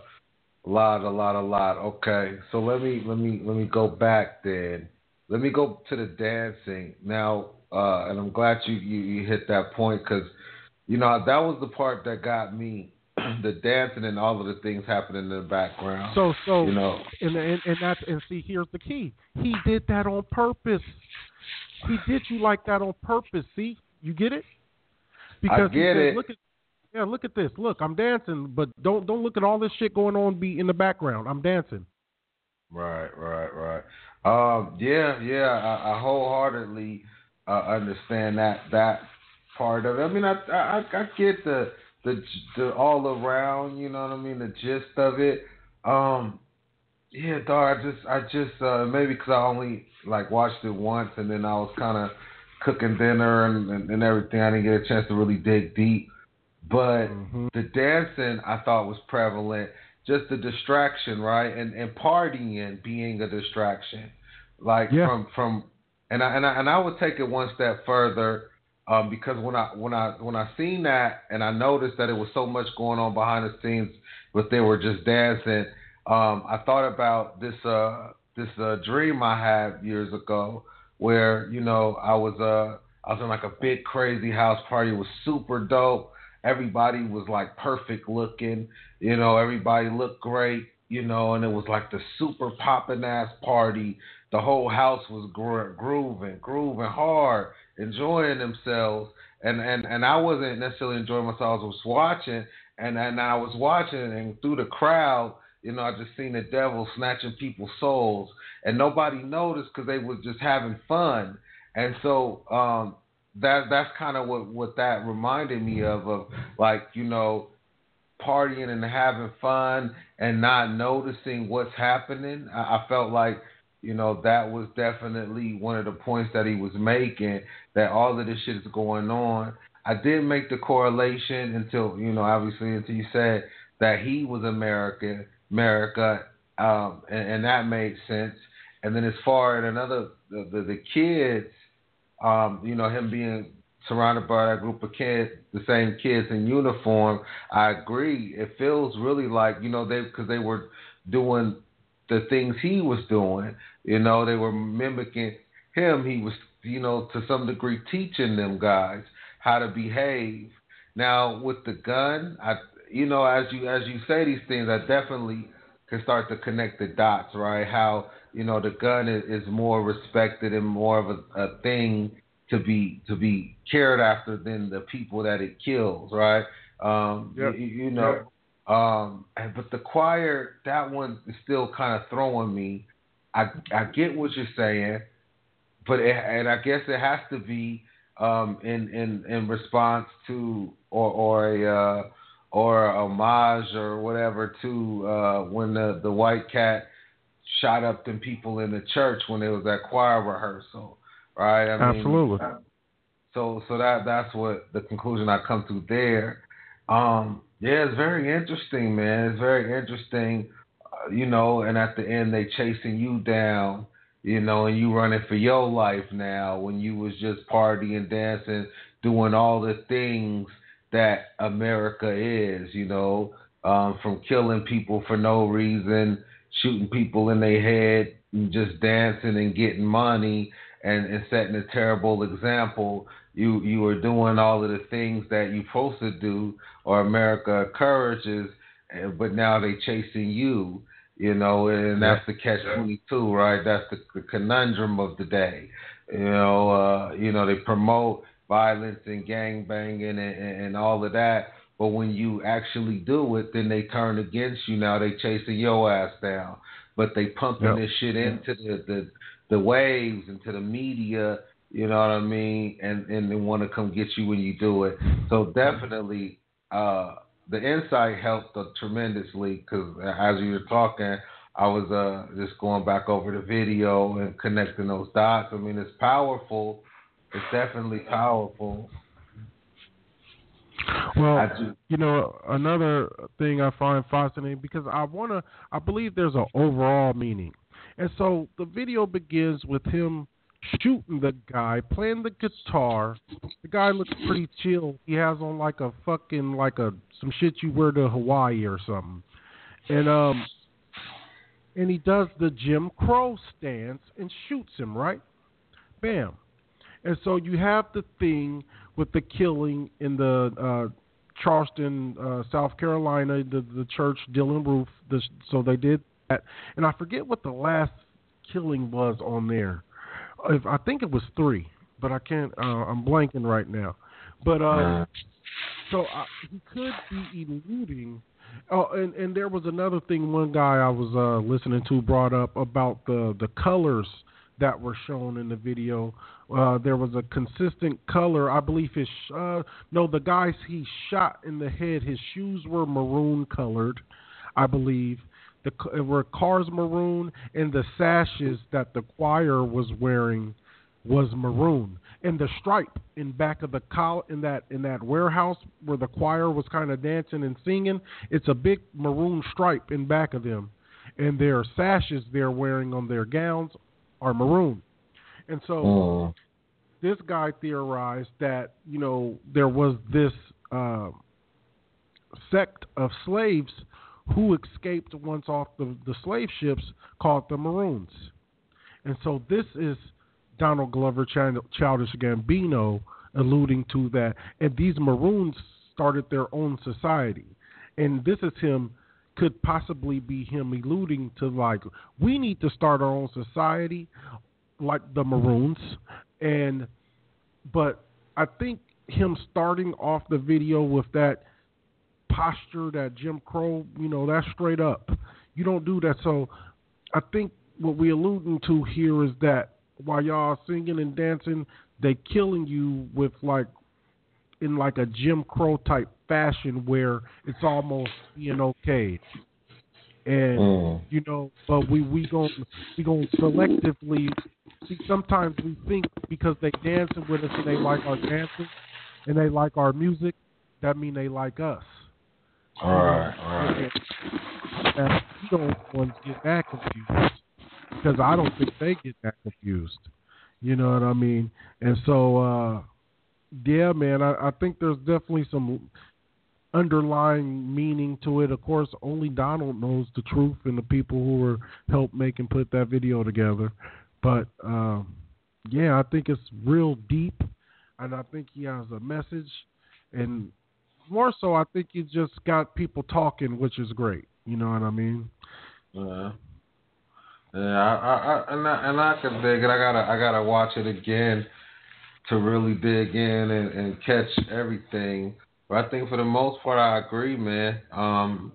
[0.64, 1.76] a lot, a lot, a lot.
[1.76, 4.88] Okay, so let me let me let me go back then.
[5.28, 7.50] Let me go to the dancing now.
[7.72, 10.22] Uh, and I'm glad you you, you hit that point because
[10.86, 12.92] you know that was the part that got me.
[13.42, 16.12] the dancing and all of the things happening in the background.
[16.14, 19.12] So so you know, and and, and that's and see here's the key.
[19.42, 20.82] He did that on purpose.
[21.88, 23.44] He did you like that on purpose.
[23.56, 24.44] See, you get it?
[25.40, 26.16] Because he it.
[26.16, 26.36] Look at
[26.94, 27.50] yeah, look at this.
[27.58, 30.66] Look, I'm dancing, but don't don't look at all this shit going on be in
[30.66, 31.28] the background.
[31.28, 31.84] I'm dancing.
[32.70, 33.82] Right, right, right.
[34.24, 35.46] Um, yeah, yeah.
[35.46, 37.04] I, I wholeheartedly
[37.46, 39.00] uh, understand that that
[39.56, 40.02] part of it.
[40.02, 41.72] I mean, I I, I get the
[42.04, 42.22] the
[42.56, 43.78] the all around.
[43.78, 44.38] You know what I mean?
[44.38, 45.44] The gist of it.
[45.84, 46.40] Um,
[47.10, 47.78] yeah, dog.
[47.78, 51.44] I just I just uh, maybe because I only like watched it once, and then
[51.44, 52.10] I was kind of
[52.60, 54.40] cooking dinner and, and and everything.
[54.40, 56.08] I didn't get a chance to really dig deep.
[56.68, 57.52] But Mhm.
[57.52, 59.70] the dancing I thought was prevalent.
[60.06, 61.56] Just the distraction, right?
[61.56, 64.10] And and partying being a distraction,
[64.58, 65.06] like Yeah.
[65.06, 65.64] from from
[66.10, 68.50] and I and I and I would take it one step further,
[68.88, 72.16] um, because when I when I when I seen that and I noticed that it
[72.16, 73.90] was so much going on behind the scenes,
[74.32, 75.66] but they were just dancing.
[76.06, 80.64] Um, I thought about this uh this uh dream I had years ago
[80.98, 82.78] where you know I was uh
[83.08, 84.90] I was in like a big crazy house party.
[84.90, 86.12] It was super dope
[86.46, 88.68] everybody was like perfect looking,
[89.00, 93.30] you know, everybody looked great, you know, and it was like the super poppin' ass
[93.42, 93.98] party.
[94.30, 99.10] The whole house was gro- grooving, grooving hard, enjoying themselves,
[99.42, 101.60] and and and I wasn't necessarily enjoying myself.
[101.62, 102.46] I was watching,
[102.78, 106.42] and and I was watching, and through the crowd, you know, I just seen the
[106.42, 108.30] devil snatching people's souls,
[108.66, 111.38] and nobody noticed because they was just having fun,
[111.74, 112.96] and so um,
[113.40, 116.26] that that's kind of what what that reminded me of of
[116.58, 117.46] like you know
[118.20, 122.48] partying and having fun and not noticing what's happening.
[122.52, 123.40] I, I felt like
[123.82, 127.42] you know that was definitely one of the points that he was making
[127.74, 129.54] that all of this shit is going on.
[129.84, 133.44] I didn't make the correlation until you know obviously until you said
[133.78, 136.24] that he was American America,
[136.58, 138.34] um, and, and that made sense.
[138.82, 141.46] And then as far as another the, the, the kids
[142.22, 143.52] um, you know, him being
[143.88, 147.20] surrounded by that group of kids, the same kids in uniform,
[147.50, 148.34] I agree.
[148.36, 150.70] It feels really like, you know, they because they were
[151.10, 151.56] doing
[152.08, 153.54] the things he was doing.
[153.84, 155.36] You know, they were mimicking
[155.74, 156.04] him.
[156.04, 159.02] He was, you know, to some degree teaching them guys
[159.38, 160.50] how to behave.
[160.94, 162.54] Now with the gun, I,
[162.90, 165.48] you know, as you as you say these things, I definitely
[165.88, 167.66] can start to connect the dots, right?
[167.66, 172.10] How you know the gun is, is more respected and more of a, a thing
[172.50, 176.44] to be to be cared after than the people that it kills, right?
[176.80, 177.54] Um, yep.
[177.58, 178.26] you, you, know,
[178.68, 178.76] yep.
[178.76, 179.24] um,
[179.56, 182.86] but the choir that one is still kind of throwing me.
[183.34, 185.00] I I get what you're saying,
[185.86, 187.84] but it, and I guess it has to be
[188.18, 192.02] um, in in in response to or or a uh,
[192.50, 196.88] or a homage or whatever to uh, when the the white cat
[197.60, 200.98] shot up them people in the church when it was that choir rehearsal,
[201.36, 201.68] right?
[201.68, 202.38] I Absolutely.
[202.38, 202.56] Mean,
[203.34, 206.42] so so that that's what the conclusion I come to there.
[206.88, 209.30] Um, yeah, it's very interesting, man.
[209.30, 210.48] It's very interesting,
[210.84, 211.62] uh, you know.
[211.62, 213.86] And at the end, they chasing you down,
[214.22, 218.66] you know, and you running for your life now when you was just partying, dancing,
[219.02, 220.48] doing all the things
[220.92, 223.34] that America is, you know,
[223.64, 226.22] um, from killing people for no reason
[226.62, 230.52] shooting people in their head and just dancing and getting money
[230.84, 233.06] and, and setting a terrible example.
[233.34, 236.54] You you are doing all of the things that you're supposed to do
[236.84, 238.48] or America encourages,
[239.18, 240.80] but now they're chasing you,
[241.16, 243.62] you know, and that's the catch twenty two, right?
[243.64, 245.68] That's the, the, conundrum of the day.
[246.10, 251.04] You know, uh, you know they promote violence and gang banging and, and, and all
[251.04, 251.48] of that,
[251.78, 254.76] but when you actually do it, then they turn against you.
[254.76, 256.56] Now they chasing your ass down.
[256.96, 257.76] But they pumping yep.
[257.76, 259.10] this shit into the, the
[259.50, 261.40] the waves, into the media.
[261.70, 262.78] You know what I mean?
[262.82, 264.96] And and they want to come get you when you do it.
[265.28, 266.38] So definitely,
[266.70, 267.16] uh,
[267.50, 271.18] the insight helped tremendously because as you were talking,
[271.54, 275.48] I was uh, just going back over the video and connecting those dots.
[275.52, 276.82] I mean, it's powerful.
[277.34, 278.88] It's definitely powerful.
[281.16, 281.50] Well,
[281.88, 283.08] you know, another
[283.38, 287.52] thing I find fascinating because I want to, I believe there's an overall meaning.
[287.98, 290.26] And so the video begins with him
[290.80, 293.16] shooting the guy, playing the guitar.
[293.62, 294.96] The guy looks pretty chill.
[295.06, 298.78] He has on like a fucking, like a, some shit you wear to Hawaii or
[298.86, 299.22] something.
[299.88, 300.44] And, um,
[301.76, 305.20] and he does the Jim Crow stance and shoots him, right?
[306.00, 306.34] Bam.
[307.04, 308.64] And so you have the thing
[308.96, 310.92] with the killing in the uh,
[311.42, 314.88] Charleston, uh, South Carolina, the the church Dylann Roof.
[315.10, 316.42] The, so they did that,
[316.76, 317.92] and I forget what the last
[318.52, 319.84] killing was on there.
[320.50, 321.68] If, I think it was three,
[322.00, 322.52] but I can't.
[322.58, 323.96] Uh, I'm blanking right now.
[324.44, 325.06] But uh,
[325.90, 328.22] so uh, he could be eluding.
[328.70, 330.32] Oh, and and there was another thing.
[330.32, 334.06] One guy I was uh, listening to brought up about the the colors
[334.58, 336.14] that were shown in the video.
[336.54, 338.50] Uh, there was a consistent color.
[338.50, 342.86] I believe his uh, no, the guys he shot in the head, his shoes were
[342.86, 344.00] maroon colored.
[344.56, 345.18] I believe
[345.64, 350.54] the were cars maroon, and the sashes that the choir was wearing
[351.04, 351.98] was maroon.
[352.22, 356.06] And the stripe in back of the col in that in that warehouse where the
[356.06, 358.00] choir was kind of dancing and singing,
[358.30, 360.70] it's a big maroon stripe in back of them.
[361.18, 363.72] And their sashes they're wearing on their gowns
[364.26, 364.82] are maroon.
[365.48, 366.34] And so mm.
[367.00, 370.32] this guy theorized that, you know, there was this
[370.72, 371.10] uh,
[372.50, 373.72] sect of slaves
[374.34, 376.82] who escaped once off the, the slave ships
[377.22, 378.10] called the Maroons.
[379.04, 379.96] And so this is
[380.58, 383.00] Donald Glover, Childish Gambino,
[383.36, 384.34] alluding to that.
[384.58, 385.54] And these Maroons
[385.94, 387.46] started their own society,
[387.96, 388.90] and this is him
[389.36, 391.82] could possibly be him alluding to like
[392.18, 394.08] we need to start our own society
[394.80, 395.78] like the Maroons
[396.40, 396.86] and
[397.72, 398.04] but
[398.36, 401.42] I think him starting off the video with that
[402.30, 405.10] posture that Jim Crow, you know, that's straight up.
[405.54, 406.16] You don't do that.
[406.22, 406.48] So
[407.14, 411.66] I think what we're alluding to here is that while y'all singing and dancing,
[412.00, 413.66] they killing you with like
[414.60, 419.18] in like a Jim Crow type fashion where it's almost being okay.
[420.26, 421.00] And Mm.
[421.10, 422.50] you know, but we we going
[422.96, 424.28] we going selectively
[424.88, 428.66] see sometimes we think because they dancing with us and they like our dances
[429.26, 430.34] and they like our music,
[430.82, 431.82] that mean they like us.
[432.82, 433.92] All right, all right.
[435.42, 437.42] We don't want to get that confused
[437.90, 439.98] because I don't think they get that confused.
[440.62, 441.50] You know what I mean?
[441.80, 442.82] And so, uh,
[443.64, 445.90] yeah, man, I, I think there's definitely some
[446.74, 448.50] underlying meaning to it.
[448.50, 451.58] Of course, only Donald knows the truth and the people who were
[451.90, 453.72] helped make and put that video together.
[454.22, 455.14] But um,
[455.68, 457.40] yeah, I think it's real deep,
[457.98, 459.50] and I think he has a message,
[460.12, 460.50] and
[461.08, 464.26] more so, I think he just got people talking, which is great.
[464.44, 465.30] You know what I mean?
[465.92, 466.32] Yeah.
[467.54, 469.70] Yeah, I, I, I, and I, and I can dig it.
[469.70, 471.46] I gotta, I gotta watch it again
[472.28, 475.34] to really dig in and, and catch everything.
[475.68, 477.80] But I think for the most part, I agree, man.
[477.92, 478.52] Um,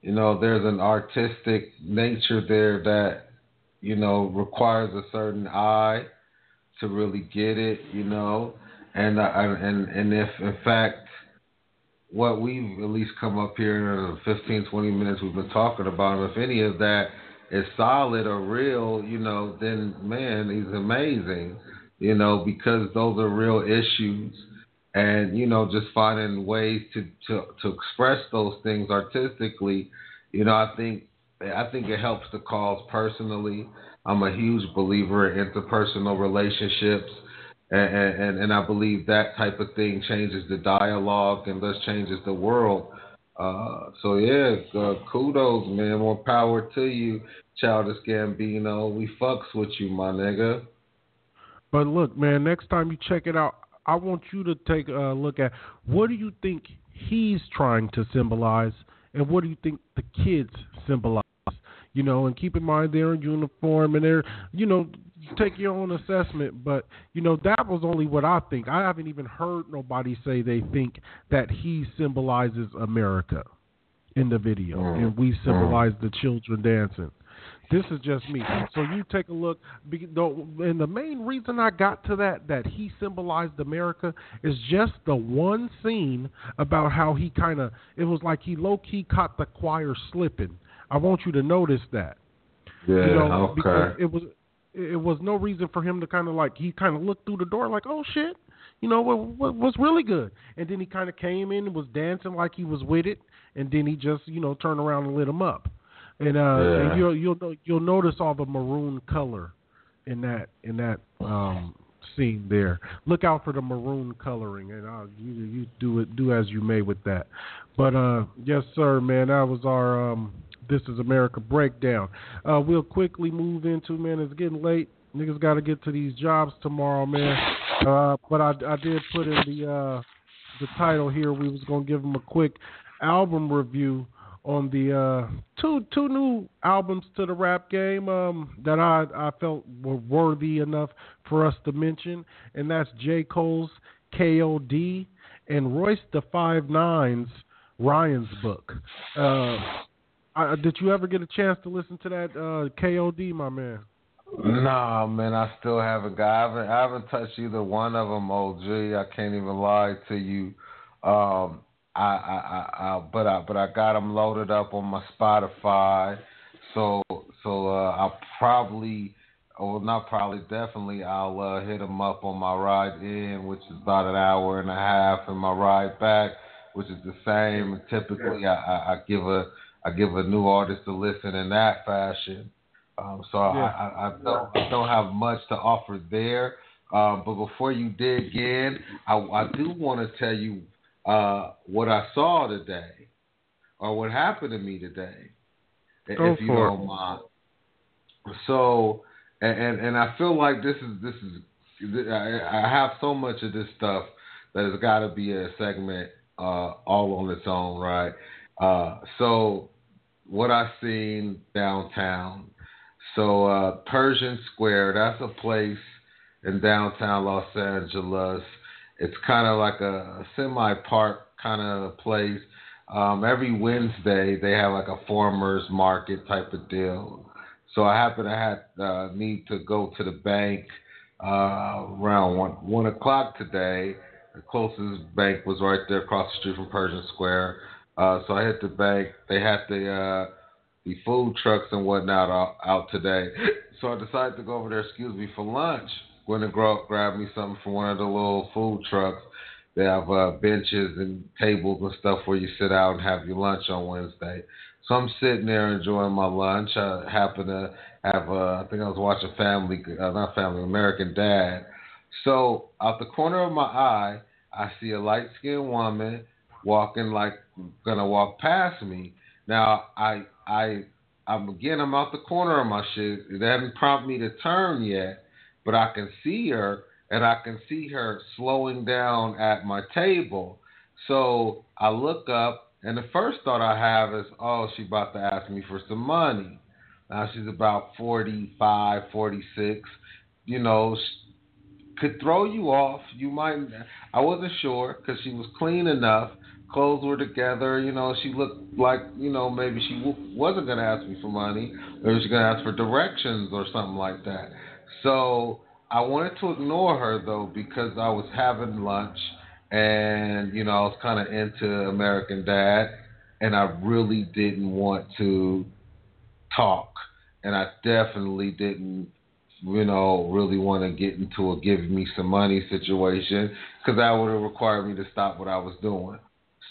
[0.00, 3.30] you know, there's an artistic nature there that,
[3.80, 6.04] you know, requires a certain eye
[6.80, 7.80] to really get it.
[7.92, 8.54] You know,
[8.94, 10.98] and uh, and and if in fact
[12.10, 15.86] what we've at least come up here in the 15, 20 minutes we've been talking
[15.86, 17.06] about, if any of that
[17.50, 21.56] is solid or real, you know, then man, he's amazing,
[21.98, 24.34] you know, because those are real issues.
[24.94, 29.90] And, you know, just finding ways to, to, to express those things artistically,
[30.32, 31.04] you know, I think
[31.40, 33.66] I think it helps the cause personally.
[34.04, 37.10] I'm a huge believer in interpersonal relationships
[37.72, 42.18] and, and, and I believe that type of thing changes the dialogue and thus changes
[42.26, 42.88] the world.
[43.38, 45.98] Uh, so yeah, uh, kudos, man.
[45.98, 47.22] More power to you,
[47.56, 48.94] Childish Gambino.
[48.94, 50.66] We fucks with you, my nigga.
[51.72, 53.56] But look, man, next time you check it out,
[53.86, 55.50] I want you to take a look at
[55.86, 58.72] what do you think he's trying to symbolize,
[59.14, 60.50] and what do you think the kids
[60.86, 61.22] symbolize.
[61.94, 64.86] You know, and keep in mind they're in uniform and they're, you know,
[65.36, 66.64] take your own assessment.
[66.64, 68.66] But you know, that was only what I think.
[68.68, 71.00] I haven't even heard nobody say they think
[71.30, 73.42] that he symbolizes America
[74.16, 74.96] in the video, Mm.
[74.98, 77.10] and we symbolize the children dancing.
[77.72, 78.42] This is just me.
[78.74, 79.58] So you take a look,
[79.90, 85.16] and the main reason I got to that that he symbolized America is just the
[85.16, 89.46] one scene about how he kind of it was like he low key caught the
[89.46, 90.58] choir slipping.
[90.90, 92.18] I want you to notice that.
[92.86, 94.02] Yeah, you know, because okay.
[94.02, 94.22] it was
[94.74, 97.38] it was no reason for him to kind of like he kind of looked through
[97.38, 98.36] the door like oh shit,
[98.80, 101.74] you know what what was really good, and then he kind of came in and
[101.74, 103.18] was dancing like he was with it,
[103.56, 105.70] and then he just you know turned around and lit him up,
[106.20, 106.90] and uh Yeah.
[106.90, 109.52] and you'll you'll you'll notice all the maroon color
[110.06, 111.74] in that in that um
[112.16, 112.80] scene there.
[113.06, 116.60] Look out for the maroon coloring, and uh, you you do it do as you
[116.60, 117.26] may with that.
[117.76, 120.32] But uh yes sir, man, that was our um
[120.68, 122.08] this is America breakdown.
[122.48, 124.20] Uh, we'll quickly move into man.
[124.20, 124.88] It's getting late.
[125.14, 127.36] Niggas got to get to these jobs tomorrow, man.
[127.86, 130.02] Uh, but I, I did put in the uh,
[130.60, 131.32] the title here.
[131.32, 132.52] We was gonna give them a quick
[133.02, 134.06] album review
[134.44, 135.28] on the uh,
[135.60, 140.58] two two new albums to the rap game um, that I I felt were worthy
[140.58, 140.90] enough
[141.28, 142.24] for us to mention,
[142.54, 143.70] and that's J Cole's
[144.16, 145.06] K.O.D.
[145.48, 147.28] and Royce the Five Nines
[147.78, 148.72] Ryan's book.
[149.16, 149.56] Uh,
[150.34, 153.80] I, did you ever get a chance to listen to that uh, KOD, my man?
[154.44, 156.28] Nah, man, I still haven't got.
[156.28, 158.62] I haven't, I haven't touched either one of them, OG.
[158.94, 160.54] I can't even lie to you.
[161.02, 161.60] Um,
[161.94, 166.18] I, I, I, I, but I, but I got them loaded up on my Spotify.
[166.74, 167.02] So,
[167.42, 169.14] so uh, I'll probably,
[169.58, 173.76] or not probably, definitely, I'll uh, hit them up on my ride in, which is
[173.82, 176.32] about an hour and a half, and my ride back,
[176.74, 177.74] which is the same.
[177.74, 179.50] And typically, I, I, I give a,
[179.84, 182.50] I give a new artist a listen in that fashion.
[182.98, 183.44] Um, so Yeah.
[183.44, 186.54] I, I, I don't I don't have much to offer there.
[186.92, 190.62] Um, but before you dig in, I, I do want to tell you
[191.06, 193.08] uh, what I saw today,
[193.78, 195.30] or what happened to me today,
[196.16, 196.56] Go if you it.
[196.56, 197.20] don't mind.
[198.46, 199.04] So,
[199.40, 201.42] and and- and I feel like this is this is
[202.08, 204.04] I, I have so much of this stuff
[204.54, 208.12] that has got to be a segment uh, all on its own, right?
[208.60, 209.70] Uh, so
[210.28, 212.50] what I seen downtown.
[213.16, 215.76] So uh, Pershing Square, that's a place
[216.44, 218.42] in downtown Los Angeles.
[218.98, 222.40] It's kind of like a semi park kind of place.
[222.88, 227.30] Um, every Wednesday they have like a farmers market type of deal.
[227.74, 230.66] So I happen to have uh, need to go to the bank
[231.22, 233.96] uh, around one one o'clock today.
[234.34, 237.58] The closest bank was right there across the street from Pershing Square.
[237.96, 239.08] Uh, so I hit the bank.
[239.28, 240.26] They had the uh,
[240.84, 243.28] the food trucks and whatnot out, out today.
[243.80, 245.90] So I decided to go over there, excuse me, for lunch.
[246.26, 249.22] Going to grow, grab me something from one of the little food trucks.
[249.74, 253.38] They have uh, benches and tables and stuff where you sit out and have your
[253.38, 254.44] lunch on Wednesday.
[254.86, 256.70] So I'm sitting there enjoying my lunch.
[256.76, 261.14] I happen to have, uh, I think I was watching Family, uh, not Family, American
[261.14, 261.66] Dad.
[262.24, 264.20] So out the corner of my eye,
[264.52, 266.24] I see a light skinned woman
[266.64, 267.34] walking like
[267.84, 269.14] gonna walk past me.
[269.46, 270.82] Now I I
[271.26, 273.20] I'm again I'm out the corner of my shit.
[273.30, 275.24] It hasn't prompted me to turn yet,
[275.64, 280.60] but I can see her and I can see her slowing down at my table.
[281.08, 285.20] So I look up and the first thought I have is, oh, she's about to
[285.20, 286.58] ask me for some money.
[287.10, 289.88] Now she's about 45, 46.
[290.46, 290.96] You know,
[291.98, 293.00] could throw you off.
[293.16, 293.58] You might.
[294.12, 296.32] I wasn't sure because she was clean enough.
[296.72, 297.78] Clothes were together.
[297.80, 301.28] You know, she looked like you know maybe she w- wasn't gonna ask me for
[301.28, 304.50] money, or she was gonna ask for directions or something like that.
[305.02, 309.18] So I wanted to ignore her though because I was having lunch
[309.70, 312.90] and you know I was kind of into American Dad,
[313.40, 315.64] and I really didn't want to
[316.54, 316.92] talk,
[317.42, 319.08] and I definitely didn't
[319.62, 324.10] you know, really want to get into a give me some money situation because that
[324.10, 326.18] would have required me to stop what I was doing.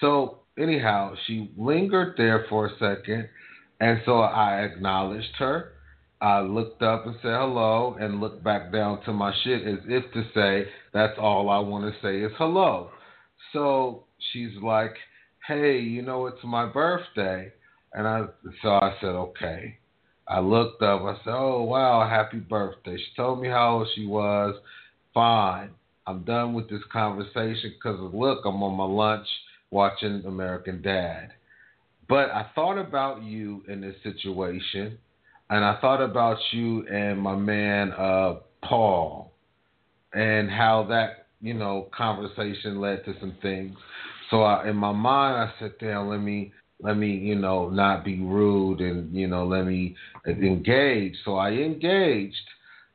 [0.02, 3.30] So, anyhow, she lingered there for a second,
[3.80, 5.74] and so I acknowledged her.
[6.22, 10.12] I looked up and said hello and looked back down to my shit as if
[10.14, 12.92] to say, that's all I want to say is hello.
[13.54, 14.94] So she's like,
[15.48, 17.52] hey, you know, it's my birthday.
[17.94, 18.26] And I,
[18.62, 19.80] so I said, okay.
[20.32, 21.02] I looked up.
[21.02, 24.56] I said, "Oh wow, happy birthday." She told me how old she was.
[25.14, 25.72] Fine.
[26.08, 29.28] I'm done with this conversation because look, I'm on my lunch
[29.72, 31.34] watching American Dad.
[32.08, 34.98] But I thought about you in this situation,
[35.52, 39.34] and I thought about you and my man uh, Paul,
[40.14, 43.78] and how that you know conversation led to some things.
[44.32, 46.52] So I, in my mind, I said, "Damn, let me."
[46.84, 49.96] let me, you know, not be rude and, you know, let me
[50.26, 51.14] engage.
[51.24, 52.36] So I engaged.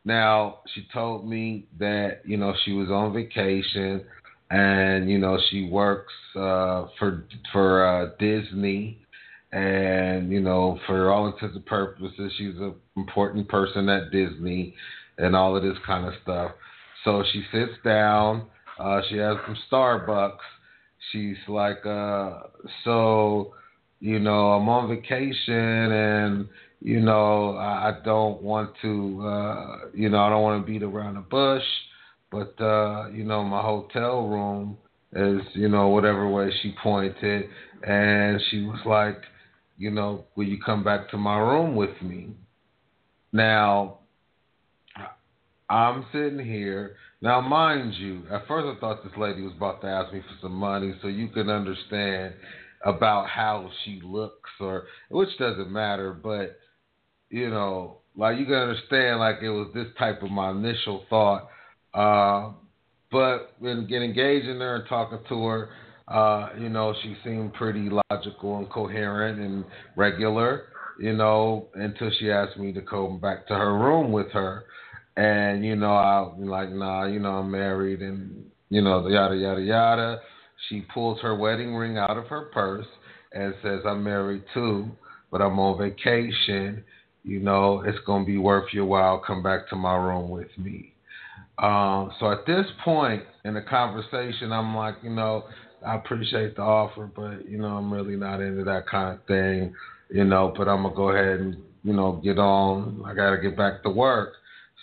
[0.04, 4.04] Now, she told me that, you know, she was on vacation
[4.50, 9.05] and, you know, she works uh, for for uh, Disney
[9.56, 14.74] and, you know, for all intents and purposes, she's an important person at Disney
[15.18, 16.52] and all of this kind of stuff.
[17.04, 18.46] So she sits down,
[18.78, 20.38] uh, she has some Starbucks.
[21.12, 22.40] She's like, uh,
[22.84, 23.54] so
[24.00, 26.48] you know, I'm on vacation and,
[26.80, 31.14] you know, I, don't want to, uh, you know, I don't want to beat around
[31.14, 31.62] the bush,
[32.30, 34.76] but, uh, you know, my hotel room
[35.14, 37.46] is, you know, whatever way she pointed.
[37.82, 39.16] And she was like,
[39.78, 42.30] you know, will you come back to my room with me?
[43.32, 43.98] Now,
[45.68, 46.96] I'm sitting here.
[47.20, 50.36] Now, mind you, at first I thought this lady was about to ask me for
[50.40, 52.34] some money so you can understand
[52.84, 56.58] about how she looks or which doesn't matter, but
[57.30, 61.48] you know, like you can understand like it was this type of my initial thought.
[61.92, 62.52] Uh,
[63.10, 65.70] but when engaged in her and talking to her,
[66.08, 69.64] uh, you know, she seemed pretty logical and coherent and
[69.96, 70.66] regular,
[71.00, 74.64] you know, until she asked me to come back to her room with her.
[75.16, 79.60] And, you know, I'm like, nah, you know, I'm married and, you know, yada, yada,
[79.60, 80.20] yada.
[80.68, 82.86] She pulls her wedding ring out of her purse
[83.32, 84.88] and says, I'm married too,
[85.30, 86.84] but I'm on vacation.
[87.24, 89.22] You know, it's going to be worth your while.
[89.26, 90.92] Come back to my room with me.
[91.58, 95.44] Um, so at this point in the conversation, I'm like, you know,
[95.86, 99.74] I appreciate the offer, but, you know, I'm really not into that kind of thing,
[100.10, 103.02] you know, but I'm going to go ahead and, you know, get on.
[103.06, 104.32] I got to get back to work.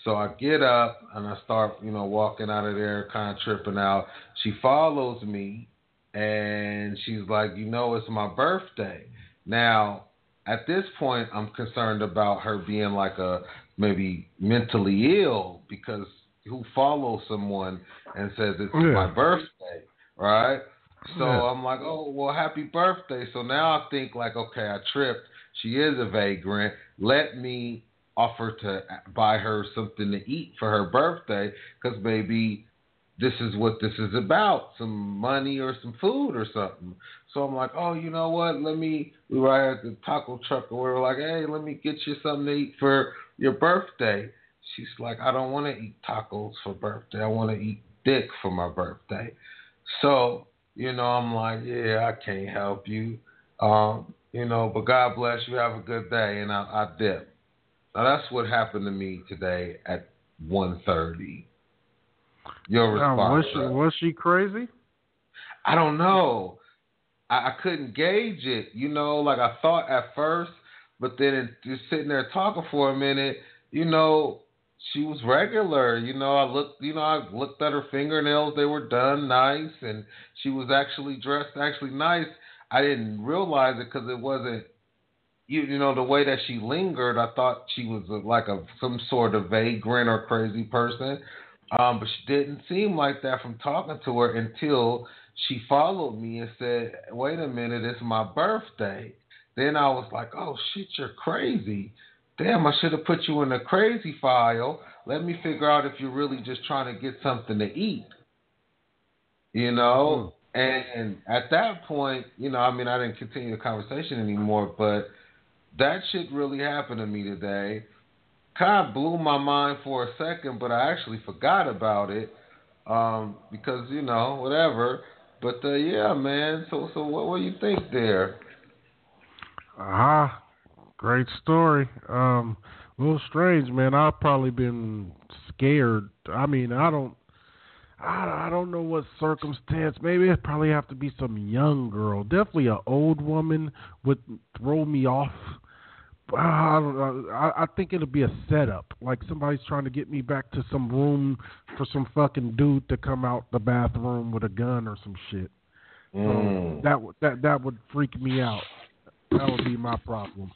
[0.05, 3.43] So I get up and I start, you know, walking out of there, kind of
[3.43, 4.07] tripping out.
[4.43, 5.67] She follows me
[6.13, 9.05] and she's like, you know, it's my birthday.
[9.45, 10.05] Now,
[10.45, 13.41] at this point, I'm concerned about her being like a
[13.77, 16.05] maybe mentally ill because
[16.45, 17.81] who follows someone
[18.15, 18.91] and says it's yeah.
[18.91, 19.84] my birthday,
[20.17, 20.59] right?
[21.17, 21.51] So Yeah.
[21.51, 23.25] I'm like, oh well, happy birthday.
[23.34, 25.27] So now I think like, okay, I tripped.
[25.61, 26.73] She is a vagrant.
[26.99, 27.84] Let me
[28.15, 28.84] offer to
[29.15, 31.51] buy her something to eat for her birthday,
[31.81, 32.65] because maybe
[33.19, 36.95] this is what this is about, some money or some food or something.
[37.34, 38.61] So I'm like, oh, you know what?
[38.61, 39.13] Let me.
[39.30, 42.15] We were at the taco truck and we were like, hey, let me get you
[42.23, 44.30] something to eat for your birthday.
[44.75, 47.21] She's like, I don't want to eat tacos for birthday.
[47.21, 49.34] I want to eat dick for my birthday.
[50.01, 53.18] So you know, I'm like, yeah, I can't help you.
[53.60, 55.56] Um, you know, but God bless you.
[55.56, 57.34] Have a good day, and I, I dip.
[57.95, 60.10] Now that's what happened to me today at
[60.50, 61.45] 1.30.
[62.68, 63.70] Your Now, was response?
[63.70, 64.68] she was she crazy?
[65.66, 66.60] I don't know.
[67.30, 68.70] I, I couldn't gauge it.
[68.74, 70.52] You know, like I thought at first,
[71.00, 73.38] but then just sitting there talking for a minute,
[73.72, 74.40] you know,
[74.91, 75.97] she was regular.
[75.97, 79.72] You know, I looked, you know, I looked at her fingernails; they were done nice,
[79.81, 80.05] and
[80.41, 82.27] she was actually dressed actually nice.
[82.69, 84.65] I didn't realize it because it wasn't.
[85.47, 88.65] You, you know the way that she lingered, I thought she was a, like a
[88.80, 91.22] some sort of vagrant or crazy person,
[91.77, 95.07] um, but she didn't seem like that from talking to her until
[95.47, 99.14] she followed me and said, "Wait a minute, it's my birthday."
[99.55, 101.93] Then I was like, "Oh shit, you're crazy."
[102.38, 104.81] Damn, I should have put you in the crazy file.
[105.05, 108.07] Let me figure out if you're really just trying to get something to eat.
[109.53, 110.34] You know?
[110.55, 114.73] And, and at that point, you know, I mean, I didn't continue the conversation anymore,
[114.77, 115.07] but
[115.77, 117.85] that shit really happened to me today.
[118.57, 122.31] Kind of blew my mind for a second, but I actually forgot about it
[122.85, 125.01] um, because, you know, whatever.
[125.41, 126.68] But uh, yeah, man.
[126.69, 128.35] So, so what, what do you think there?
[129.77, 130.43] Ah,
[131.03, 131.89] great story.
[132.07, 132.55] Um,
[132.97, 133.93] a little strange, man.
[133.93, 135.11] I've probably been
[135.49, 136.09] scared.
[136.31, 137.13] I mean, I don't,
[137.99, 139.97] I, I don't know what circumstance.
[140.01, 142.23] Maybe it probably have to be some young girl.
[142.23, 143.69] Definitely an old woman
[144.05, 144.19] would
[144.57, 145.34] throw me off.
[146.35, 147.30] I don't know.
[147.31, 148.93] I, I think it'll be a setup.
[149.01, 151.38] Like somebody's trying to get me back to some room
[151.77, 155.51] for some fucking dude to come out the bathroom with a gun or some shit.
[156.15, 156.81] Mm.
[156.84, 158.61] that would that that would freak me out.
[159.31, 160.51] That would be my problem.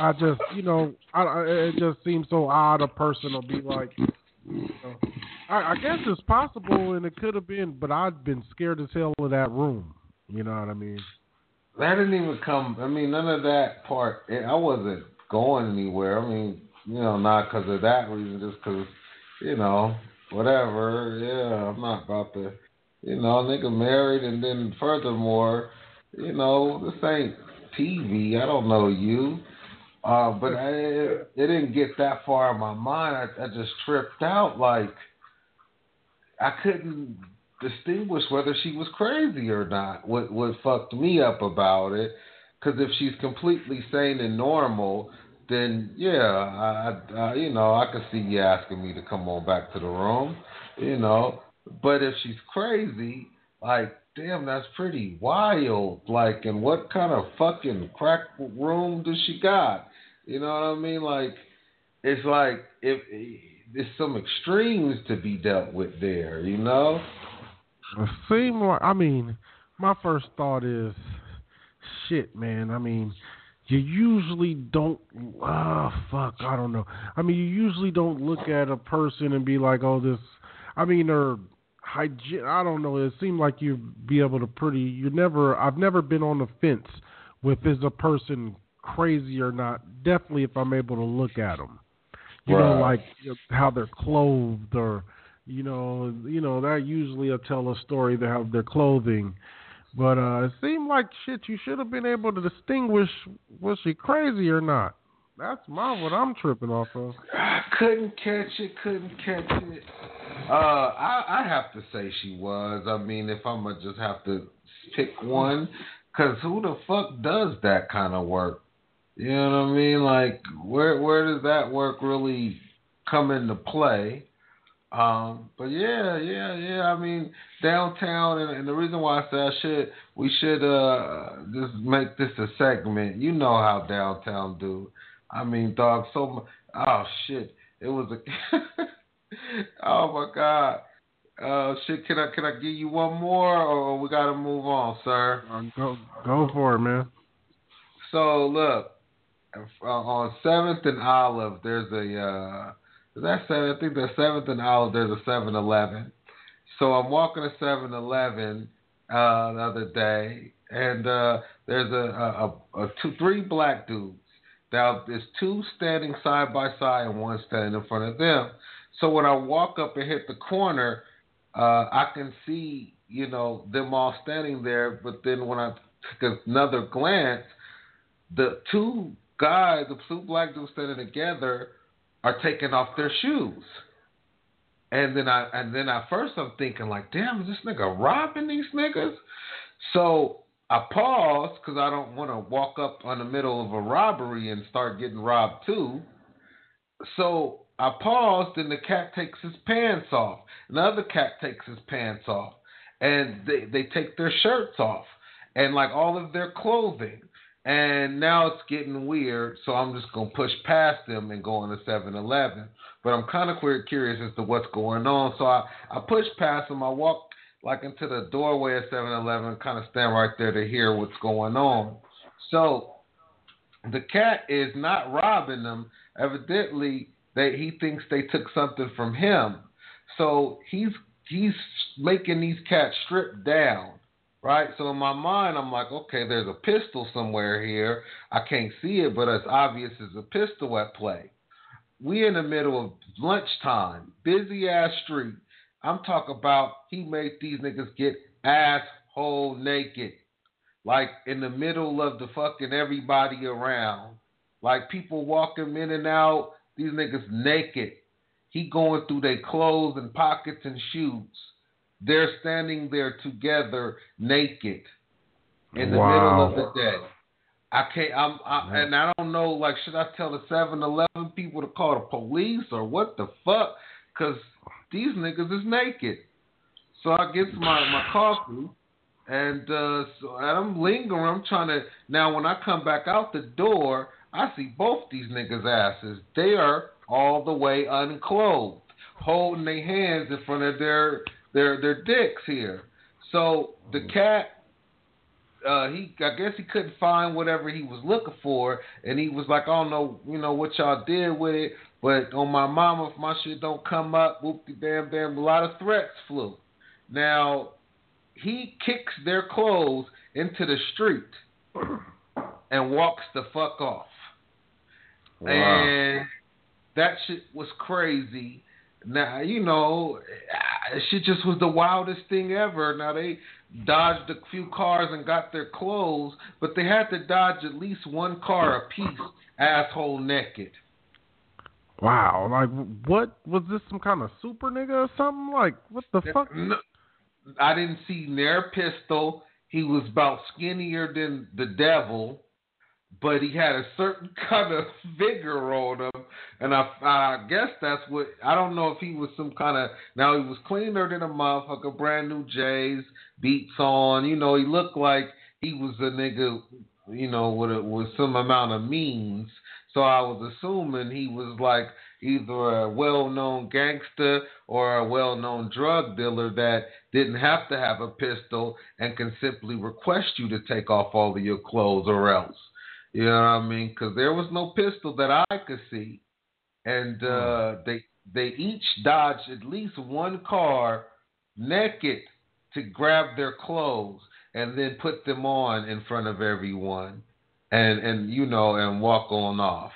[0.00, 2.80] I just, you know, I, I it just seems so odd.
[2.80, 4.96] A person will be like, you know,
[5.50, 8.88] I, I guess it's possible, and it could have been, but I'd been scared as
[8.94, 9.94] hell of that room.
[10.28, 11.00] You know what I mean?
[11.78, 12.76] That didn't even come.
[12.80, 14.22] I mean, none of that part.
[14.30, 16.18] Eh, I wasn't going anywhere.
[16.18, 18.86] I mean, you know, not because of that reason, just because,
[19.42, 19.96] you know,
[20.30, 21.18] whatever.
[21.22, 22.52] Yeah, I'm not about to,
[23.02, 25.70] you know, nigga married, and then furthermore,
[26.16, 27.34] you know, this ain't
[27.78, 28.40] TV.
[28.40, 29.40] I don't know you.
[30.02, 33.30] Uh, but I, it didn't get that far in my mind.
[33.38, 34.58] I, I just tripped out.
[34.58, 34.94] Like
[36.40, 37.18] I couldn't
[37.60, 40.08] distinguish whether she was crazy or not.
[40.08, 42.12] What what fucked me up about it?
[42.58, 45.10] Because if she's completely sane and normal,
[45.50, 49.28] then yeah, I, I, I you know I could see you asking me to come
[49.28, 50.36] on back to the room,
[50.78, 51.42] you know.
[51.82, 53.28] But if she's crazy,
[53.60, 56.00] like damn, that's pretty wild.
[56.08, 59.88] Like, and what kind of fucking crack room does she got?
[60.30, 61.02] You know what I mean?
[61.02, 61.34] Like,
[62.04, 63.02] it's like if
[63.74, 66.38] there's some extremes to be dealt with there.
[66.38, 67.00] You know?
[67.98, 69.36] It seemed like I mean,
[69.80, 70.94] my first thought is,
[72.08, 72.70] shit, man.
[72.70, 73.12] I mean,
[73.66, 75.00] you usually don't.
[75.42, 76.36] Ah, fuck.
[76.38, 76.86] I don't know.
[77.16, 80.20] I mean, you usually don't look at a person and be like, oh, this.
[80.76, 81.40] I mean, or
[81.82, 82.44] hygiene.
[82.46, 82.98] I don't know.
[82.98, 84.78] It seemed like you'd be able to pretty.
[84.78, 85.56] You never.
[85.56, 86.86] I've never been on the fence
[87.42, 89.80] with is a person crazy or not.
[90.02, 91.78] Definitely, if I'm able to look at them.
[92.46, 92.98] You know, Right.
[92.98, 95.04] like how they're clothed or
[95.46, 99.34] you know, you know that usually will tell a story they have their clothing.
[99.96, 101.40] But uh it seemed like shit.
[101.48, 103.10] You should have been able to distinguish
[103.60, 104.96] was she crazy or not.
[105.38, 107.14] That's my what I'm tripping off of.
[107.32, 108.72] I couldn't catch it.
[108.82, 109.82] Couldn't catch it.
[110.48, 112.84] Uh, I I have to say she was.
[112.86, 114.48] I mean, if I'm gonna just have to
[114.96, 115.68] pick one,
[116.16, 118.62] cause who the fuck does that kind of work?
[119.20, 120.02] You know what I mean?
[120.02, 122.58] Like, where where does that work really
[123.06, 124.24] come into play?
[124.92, 126.82] Um, but yeah, yeah, yeah.
[126.84, 127.30] I mean,
[127.62, 132.16] downtown, and, and the reason why I say I should, we should uh just make
[132.16, 133.16] this a segment.
[133.16, 134.90] You know how downtown do.
[135.30, 136.06] I mean, dog.
[136.14, 138.56] So mu- oh shit, it was a.
[139.86, 140.80] oh my god.
[141.44, 142.06] Uh, shit.
[142.06, 145.42] Can I can I give you one more, or we gotta move on, sir?
[145.50, 147.06] Uh, go go for it, man.
[148.12, 148.92] So look,
[149.56, 152.72] uh, on Seventh and Olive, there's a uh,
[153.16, 153.74] is that seven?
[153.76, 154.92] I think there's Seventh and Olive.
[154.92, 156.12] There's a 7-Eleven.
[156.78, 158.68] So I'm walking to 7-Eleven,
[159.10, 164.16] uh, the other day, and uh, there's a, a, a, a two, three black dudes.
[164.72, 168.52] Now there's two standing side by side and one standing in front of them.
[169.00, 171.02] So when I walk up and hit the corner,
[171.56, 175.00] uh, I can see you know them all standing there.
[175.02, 175.74] But then when I
[176.20, 177.42] took another glance,
[178.36, 181.68] the two guys, the two black dudes standing together,
[182.22, 183.64] are taking off their shoes.
[184.92, 188.48] And then I and then at first I'm thinking like, damn, is this nigga robbing
[188.48, 189.14] these niggas?
[189.92, 193.80] So I pause because I don't want to walk up on the middle of a
[193.80, 196.00] robbery and start getting robbed too.
[197.16, 200.40] So I paused and the cat takes his pants off.
[200.68, 202.54] Another cat takes his pants off.
[203.00, 205.06] And they, they take their shirts off
[205.56, 207.22] and like all of their clothing.
[207.64, 211.76] And now it's getting weird, so I'm just gonna push past them and go into
[211.84, 212.68] 7-Eleven.
[213.04, 216.68] But I'm kind of curious as to what's going on, so I I push past
[216.68, 216.82] them.
[216.82, 217.28] I walk
[217.62, 221.56] like into the doorway of 7-Eleven, kind of stand right there to hear what's going
[221.56, 221.96] on.
[222.50, 222.94] So
[223.92, 225.90] the cat is not robbing them.
[226.18, 229.56] Evidently, they he thinks they took something from him.
[230.18, 230.92] So he's
[231.28, 231.54] he's
[231.98, 233.99] making these cats strip down
[234.42, 234.68] right?
[234.78, 238.02] So in my mind, I'm like, okay, there's a pistol somewhere here.
[238.30, 241.30] I can't see it, but it's obvious there's a pistol at play.
[242.02, 245.34] We in the middle of lunchtime, busy ass street.
[245.82, 248.14] I'm talking about he made these niggas get
[248.44, 250.12] asshole naked,
[250.84, 254.16] like in the middle of the fucking everybody around,
[254.62, 256.52] like people walking in and out.
[256.76, 257.92] These niggas naked.
[258.48, 261.28] He going through their clothes and pockets and shoes.
[262.00, 264.82] They're standing there together naked
[265.74, 266.48] in the wow.
[266.48, 266.96] middle of the day.
[267.72, 268.12] I can't.
[268.14, 268.38] I'm.
[268.44, 269.50] I, and I don't know.
[269.50, 273.76] Like, should I tell the 7-Eleven people to call the police or what the fuck?
[274.12, 274.36] Because
[274.90, 276.18] these niggas is naked.
[277.02, 278.68] So I get my my coffee,
[279.28, 281.24] and uh, so and I'm lingering.
[281.24, 281.82] I'm trying to.
[282.08, 286.18] Now, when I come back out the door, I see both these niggas' asses.
[286.34, 288.82] They are all the way unclothed,
[289.16, 291.22] holding their hands in front of their
[291.52, 292.82] their their dicks here.
[293.32, 294.62] So the cat,
[295.66, 299.46] uh, he I guess he couldn't find whatever he was looking for, and he was
[299.48, 301.72] like, I don't know, you know what y'all did with it,
[302.02, 305.40] but on my mama, if my shit don't come up, whoop de bam bam, a
[305.40, 306.56] lot of threats flew.
[307.10, 307.70] Now
[308.34, 311.24] he kicks their clothes into the street
[312.70, 314.06] and walks the fuck off.
[315.40, 315.50] Wow.
[315.50, 316.26] And
[316.96, 318.62] that shit was crazy.
[319.06, 322.96] Now you know, uh, shit just was the wildest thing ever.
[322.96, 323.38] Now they
[323.84, 328.06] dodged a few cars and got their clothes, but they had to dodge at least
[328.06, 329.20] one car a piece,
[329.58, 330.72] asshole naked.
[332.02, 332.70] Wow, like
[333.06, 333.80] what was this?
[333.88, 335.52] Some kind of super nigga or something?
[335.52, 336.54] Like what the fuck?
[336.54, 336.76] No,
[337.58, 339.44] I didn't see near pistol.
[339.68, 342.42] He was about skinnier than the devil
[343.20, 344.84] but he had a certain kind of
[345.18, 346.24] vigor on him,
[346.60, 349.90] and I, I guess that's what I don't know if he was some kind of
[350.16, 353.04] now he was cleaner than a motherfucker, brand new J's,
[353.40, 355.26] beats on, you know, he looked like
[355.60, 356.62] he was a nigga,
[357.08, 359.48] you know, with a, with some amount of means.
[359.92, 361.86] So I was assuming he was like
[362.22, 368.08] either a well-known gangster or a well-known drug dealer that didn't have to have a
[368.08, 372.56] pistol and can simply request you to take off all of your clothes or else.
[373.12, 373.88] You know what I mean?
[373.88, 376.20] Because there was no pistol that I could see,
[376.84, 377.80] and uh, hmm.
[377.86, 381.06] they they each dodged at least one car
[381.56, 382.20] naked
[382.74, 384.20] to grab their clothes
[384.54, 387.22] and then put them on in front of everyone,
[387.72, 389.92] and and you know and walk on off.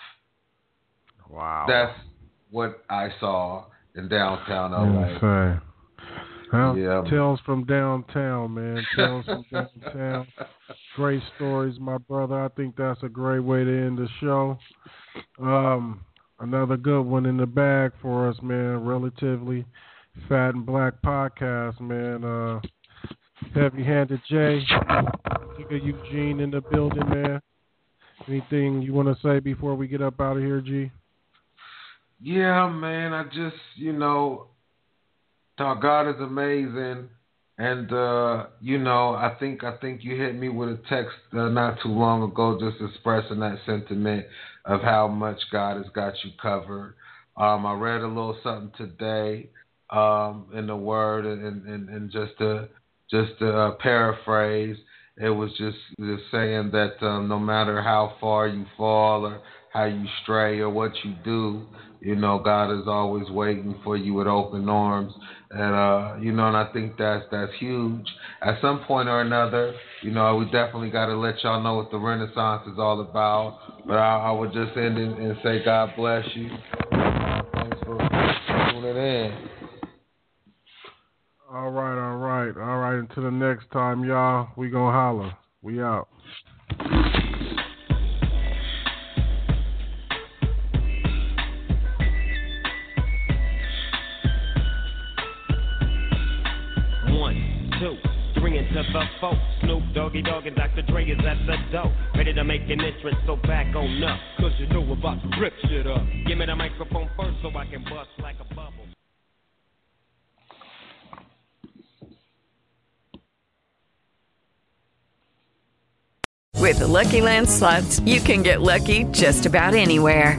[1.30, 1.96] Wow, that's
[2.50, 5.60] what I saw in downtown LA.
[6.52, 7.02] Well, yeah.
[7.10, 8.84] Tales from downtown, man.
[8.96, 10.26] Tales from downtown.
[10.96, 12.44] Great stories, my brother.
[12.44, 14.56] I think that's a great way to end the show.
[15.40, 16.04] Um,
[16.38, 18.84] another good one in the bag for us, man.
[18.84, 19.64] Relatively
[20.28, 22.22] fat and black podcast, man.
[22.24, 22.60] Uh,
[23.54, 24.64] Heavy Handed J,
[25.68, 27.40] Eugene in the building, man.
[28.28, 30.90] Anything you want to say before we get up out of here, G?
[32.20, 33.12] Yeah, man.
[33.12, 34.46] I just, you know,
[35.58, 37.08] God is amazing.
[37.56, 41.48] And uh, you know, I think I think you hit me with a text uh,
[41.48, 44.26] not too long ago, just expressing that sentiment
[44.64, 46.96] of how much God has got you covered.
[47.36, 49.50] Um, I read a little something today
[49.90, 52.68] um, in the Word, and, and, and just to
[53.10, 54.76] just to uh, paraphrase,
[55.16, 59.40] it was just just saying that um, no matter how far you fall or
[59.72, 61.66] how you stray or what you do,
[62.00, 65.12] you know, God is always waiting for you with open arms.
[65.54, 68.06] And uh, you know, and I think that's that's huge.
[68.42, 69.72] At some point or another,
[70.02, 73.60] you know, we definitely got to let y'all know what the Renaissance is all about.
[73.86, 76.48] But I, I would just end and, and say, God bless you.
[76.90, 77.98] Thanks for
[78.72, 79.48] tuning in.
[81.52, 82.98] All right, all right, all right.
[82.98, 84.48] Until the next time, y'all.
[84.56, 85.36] We gonna holler.
[85.62, 86.08] We out.
[98.86, 99.32] Into the four.
[99.60, 100.82] Snoop Doggy Dogg and Dr.
[100.82, 101.92] Dre is at the door.
[102.16, 104.18] Ready to make an entrance, so back on up.
[104.38, 106.02] Cause you know about to rip shit up.
[106.26, 108.70] Give me the microphone first so I can bust like a bubble.
[116.60, 120.38] With the LuckyLand slots, you can get lucky just about anywhere.